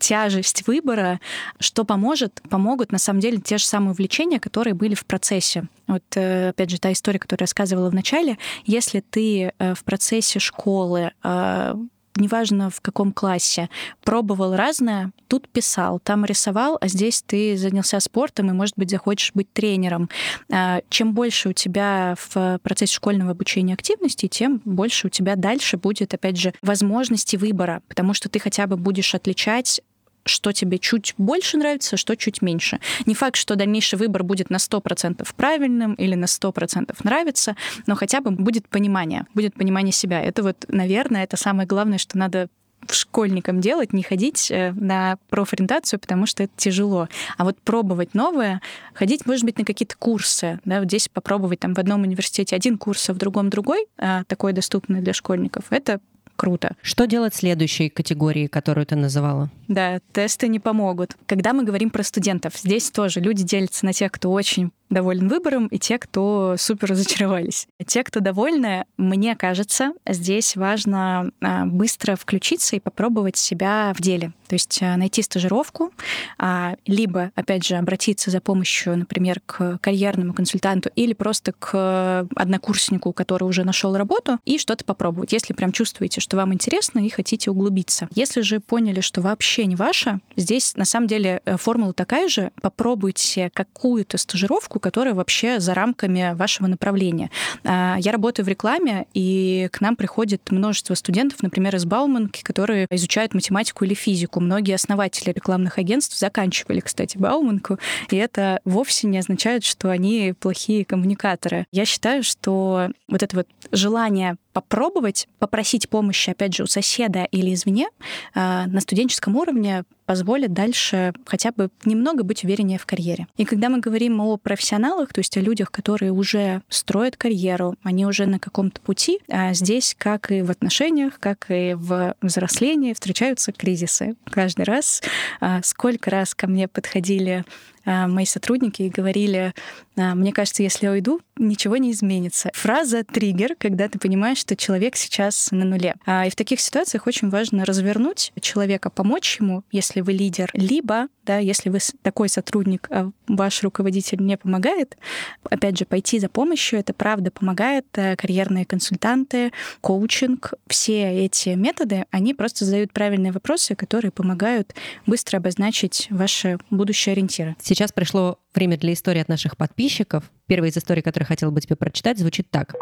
тяжесть 0.00 0.66
выбора. 0.66 1.20
Что 1.58 1.84
поможет? 1.84 2.42
Помогут, 2.48 2.92
на 2.92 2.98
самом 2.98 3.20
деле, 3.20 3.38
те 3.38 3.58
же 3.58 3.64
самые 3.64 3.92
увлечения, 3.92 4.40
которые 4.40 4.74
были 4.74 4.94
в 4.94 5.04
процессе. 5.04 5.64
Вот, 5.86 6.04
э, 6.16 6.50
опять 6.50 6.70
же, 6.70 6.78
та 6.78 6.92
история, 6.92 7.18
которую 7.18 7.42
я 7.42 7.46
рассказывала 7.46 7.90
в 7.90 7.94
начале. 7.94 8.38
Если 8.64 9.00
ты 9.00 9.52
э, 9.58 9.74
в 9.74 9.84
процессе 9.84 10.38
школы 10.38 11.12
э, 11.22 11.74
неважно 12.16 12.70
в 12.70 12.80
каком 12.80 13.12
классе, 13.12 13.68
пробовал 14.04 14.54
разное, 14.56 15.12
тут 15.28 15.48
писал, 15.48 15.98
там 16.00 16.24
рисовал, 16.24 16.78
а 16.80 16.88
здесь 16.88 17.22
ты 17.22 17.56
занялся 17.56 18.00
спортом 18.00 18.50
и, 18.50 18.52
может 18.52 18.74
быть, 18.76 18.90
захочешь 18.90 19.32
быть 19.34 19.52
тренером. 19.52 20.10
А, 20.50 20.82
чем 20.88 21.14
больше 21.14 21.50
у 21.50 21.52
тебя 21.52 22.14
в 22.18 22.58
процессе 22.62 22.94
школьного 22.94 23.30
обучения 23.30 23.74
активности, 23.74 24.28
тем 24.28 24.60
больше 24.64 25.06
у 25.06 25.10
тебя 25.10 25.36
дальше 25.36 25.76
будет, 25.76 26.14
опять 26.14 26.36
же, 26.36 26.52
возможности 26.62 27.36
выбора, 27.36 27.82
потому 27.88 28.14
что 28.14 28.28
ты 28.28 28.38
хотя 28.38 28.66
бы 28.66 28.76
будешь 28.76 29.14
отличать 29.14 29.80
что 30.24 30.52
тебе 30.52 30.78
чуть 30.78 31.14
больше 31.18 31.56
нравится, 31.56 31.96
что 31.96 32.16
чуть 32.16 32.42
меньше. 32.42 32.80
Не 33.06 33.14
факт, 33.14 33.36
что 33.36 33.56
дальнейший 33.56 33.98
выбор 33.98 34.22
будет 34.22 34.50
на 34.50 34.56
100% 34.56 35.26
правильным 35.36 35.94
или 35.94 36.14
на 36.14 36.26
100% 36.26 36.94
нравится, 37.04 37.56
но 37.86 37.94
хотя 37.94 38.20
бы 38.20 38.30
будет 38.30 38.68
понимание, 38.68 39.26
будет 39.34 39.54
понимание 39.54 39.92
себя. 39.92 40.22
Это 40.22 40.42
вот, 40.42 40.64
наверное, 40.68 41.24
это 41.24 41.36
самое 41.36 41.66
главное, 41.66 41.98
что 41.98 42.18
надо 42.18 42.48
школьникам 42.90 43.60
делать, 43.60 43.92
не 43.92 44.02
ходить 44.02 44.50
э, 44.50 44.72
на 44.72 45.18
профориентацию, 45.28 46.00
потому 46.00 46.26
что 46.26 46.42
это 46.42 46.52
тяжело. 46.56 47.08
А 47.36 47.44
вот 47.44 47.58
пробовать 47.60 48.14
новое, 48.14 48.60
ходить, 48.94 49.26
может 49.26 49.44
быть, 49.44 49.58
на 49.58 49.64
какие-то 49.64 49.96
курсы. 49.96 50.58
Да, 50.64 50.80
вот 50.80 50.88
здесь 50.88 51.08
попробовать 51.08 51.60
там 51.60 51.74
в 51.74 51.78
одном 51.78 52.02
университете 52.02 52.56
один 52.56 52.78
курс, 52.78 53.08
а 53.08 53.14
в 53.14 53.18
другом 53.18 53.50
другой, 53.50 53.86
а, 53.98 54.24
такой 54.24 54.52
доступный 54.52 55.00
для 55.00 55.12
школьников. 55.12 55.66
Это 55.70 56.00
круто. 56.42 56.74
Что 56.82 57.06
делать 57.06 57.36
следующей 57.36 57.88
категории, 57.88 58.48
которую 58.48 58.84
ты 58.84 58.96
называла? 58.96 59.48
Да, 59.68 60.00
тесты 60.10 60.48
не 60.48 60.58
помогут. 60.58 61.16
Когда 61.26 61.52
мы 61.52 61.62
говорим 61.62 61.90
про 61.90 62.02
студентов, 62.02 62.54
здесь 62.56 62.90
тоже 62.90 63.20
люди 63.20 63.44
делятся 63.44 63.84
на 63.86 63.92
тех, 63.92 64.10
кто 64.10 64.32
очень 64.32 64.72
доволен 64.92 65.28
выбором, 65.28 65.66
и 65.66 65.78
те, 65.78 65.98
кто 65.98 66.56
супер 66.58 66.90
разочаровались. 66.90 67.66
Те, 67.86 68.04
кто 68.04 68.20
довольны, 68.20 68.84
мне 68.96 69.36
кажется, 69.36 69.92
здесь 70.06 70.56
важно 70.56 71.30
а, 71.40 71.64
быстро 71.66 72.16
включиться 72.16 72.76
и 72.76 72.80
попробовать 72.80 73.36
себя 73.36 73.92
в 73.96 74.00
деле. 74.00 74.32
То 74.48 74.54
есть 74.54 74.82
а, 74.82 74.96
найти 74.96 75.22
стажировку, 75.22 75.92
а, 76.38 76.76
либо, 76.86 77.32
опять 77.34 77.64
же, 77.64 77.76
обратиться 77.76 78.30
за 78.30 78.40
помощью, 78.40 78.98
например, 78.98 79.40
к 79.46 79.78
карьерному 79.80 80.34
консультанту 80.34 80.90
или 80.94 81.14
просто 81.14 81.52
к 81.52 82.26
однокурснику, 82.36 83.12
который 83.12 83.44
уже 83.44 83.64
нашел 83.64 83.96
работу, 83.96 84.38
и 84.44 84.58
что-то 84.58 84.84
попробовать, 84.84 85.32
если 85.32 85.54
прям 85.54 85.72
чувствуете, 85.72 86.20
что 86.20 86.36
вам 86.36 86.52
интересно 86.52 86.98
и 86.98 87.08
хотите 87.08 87.50
углубиться. 87.50 88.08
Если 88.14 88.42
же 88.42 88.60
поняли, 88.60 89.00
что 89.00 89.22
вообще 89.22 89.64
не 89.64 89.76
ваше, 89.76 90.20
здесь 90.36 90.76
на 90.76 90.84
самом 90.84 91.06
деле 91.06 91.40
э, 91.44 91.56
формула 91.56 91.94
такая 91.94 92.28
же. 92.28 92.50
Попробуйте 92.60 93.50
какую-то 93.54 94.18
стажировку, 94.18 94.80
которая 94.82 95.14
вообще 95.14 95.60
за 95.60 95.72
рамками 95.72 96.34
вашего 96.34 96.66
направления. 96.66 97.30
Я 97.64 98.12
работаю 98.12 98.44
в 98.44 98.48
рекламе, 98.48 99.06
и 99.14 99.68
к 99.72 99.80
нам 99.80 99.96
приходит 99.96 100.50
множество 100.50 100.94
студентов, 100.94 101.42
например, 101.42 101.74
из 101.76 101.86
Бауманки, 101.86 102.42
которые 102.42 102.86
изучают 102.90 103.32
математику 103.32 103.84
или 103.84 103.94
физику 103.94 104.40
многие 104.40 104.74
основатели 104.74 105.30
рекламных 105.30 105.78
агентств 105.78 106.18
заканчивали, 106.18 106.80
кстати, 106.80 107.16
Бауманку, 107.16 107.78
и 108.10 108.16
это 108.16 108.60
вовсе 108.64 109.06
не 109.06 109.18
означает, 109.18 109.64
что 109.64 109.90
они 109.90 110.34
плохие 110.38 110.84
коммуникаторы. 110.84 111.66
Я 111.72 111.84
считаю, 111.84 112.22
что 112.22 112.90
вот 113.08 113.22
это 113.22 113.36
вот 113.36 113.46
желание 113.72 114.36
попробовать, 114.52 115.28
попросить 115.38 115.88
помощи, 115.88 116.30
опять 116.30 116.54
же, 116.54 116.62
у 116.62 116.66
соседа 116.66 117.24
или 117.24 117.54
извне 117.54 117.88
а, 118.34 118.66
на 118.66 118.80
студенческом 118.80 119.36
уровне 119.36 119.84
позволит 120.04 120.52
дальше 120.52 121.14
хотя 121.24 121.52
бы 121.52 121.70
немного 121.84 122.22
быть 122.22 122.44
увереннее 122.44 122.78
в 122.78 122.84
карьере. 122.84 123.26
И 123.38 123.44
когда 123.44 123.70
мы 123.70 123.80
говорим 123.80 124.20
о 124.20 124.36
профессионалах, 124.36 125.12
то 125.12 125.20
есть 125.20 125.36
о 125.36 125.40
людях, 125.40 125.70
которые 125.70 126.12
уже 126.12 126.60
строят 126.68 127.16
карьеру, 127.16 127.76
они 127.82 128.04
уже 128.04 128.26
на 128.26 128.38
каком-то 128.38 128.80
пути, 128.82 129.20
а 129.30 129.54
здесь, 129.54 129.94
как 129.96 130.30
и 130.30 130.42
в 130.42 130.50
отношениях, 130.50 131.18
как 131.18 131.46
и 131.48 131.74
в 131.74 132.14
взрослении, 132.20 132.92
встречаются 132.92 133.52
кризисы. 133.52 134.16
Каждый 134.24 134.66
раз, 134.66 135.02
а, 135.40 135.60
сколько 135.62 136.10
раз 136.10 136.34
ко 136.34 136.46
мне 136.46 136.68
подходили 136.68 137.44
а, 137.84 138.06
мои 138.06 138.26
сотрудники 138.26 138.82
и 138.82 138.90
говорили, 138.90 139.54
«А, 139.91 139.91
мне 139.96 140.32
кажется, 140.32 140.62
если 140.62 140.86
я 140.86 140.92
уйду, 140.92 141.20
ничего 141.36 141.76
не 141.76 141.90
изменится. 141.90 142.50
Фраза 142.54 143.04
«триггер», 143.04 143.56
когда 143.56 143.88
ты 143.88 143.98
понимаешь, 143.98 144.38
что 144.38 144.56
человек 144.56 144.96
сейчас 144.96 145.50
на 145.50 145.64
нуле. 145.64 145.96
А, 146.06 146.26
и 146.26 146.30
в 146.30 146.36
таких 146.36 146.60
ситуациях 146.60 147.06
очень 147.06 147.28
важно 147.28 147.64
развернуть 147.64 148.32
человека, 148.40 148.90
помочь 148.90 149.38
ему, 149.40 149.64
если 149.70 150.00
вы 150.00 150.12
лидер, 150.12 150.50
либо, 150.54 151.08
да, 151.24 151.38
если 151.38 151.68
вы 151.68 151.78
такой 152.02 152.28
сотрудник, 152.28 152.88
а 152.90 153.10
ваш 153.28 153.62
руководитель 153.62 154.22
не 154.22 154.36
помогает, 154.36 154.96
опять 155.44 155.78
же, 155.78 155.84
пойти 155.84 156.18
за 156.18 156.28
помощью, 156.28 156.78
это 156.78 156.92
правда 156.92 157.30
помогает. 157.30 157.86
Э, 157.94 158.16
карьерные 158.16 158.64
консультанты, 158.64 159.52
коучинг, 159.80 160.54
все 160.66 161.24
эти 161.24 161.50
методы, 161.50 162.06
они 162.10 162.34
просто 162.34 162.64
задают 162.64 162.92
правильные 162.92 163.32
вопросы, 163.32 163.74
которые 163.74 164.10
помогают 164.10 164.74
быстро 165.06 165.38
обозначить 165.38 166.06
ваши 166.10 166.58
будущие 166.70 167.12
ориентиры. 167.12 167.56
Сейчас 167.60 167.92
пришло 167.92 168.38
время 168.54 168.76
для 168.76 168.92
истории 168.92 169.20
от 169.20 169.28
наших 169.28 169.56
подписчиков. 169.56 170.30
Первая 170.46 170.70
из 170.70 170.76
историй, 170.76 171.02
которую 171.02 171.26
хотела 171.26 171.50
бы 171.50 171.60
тебе 171.60 171.76
прочитать, 171.76 172.18
звучит 172.18 172.50
так. 172.50 172.74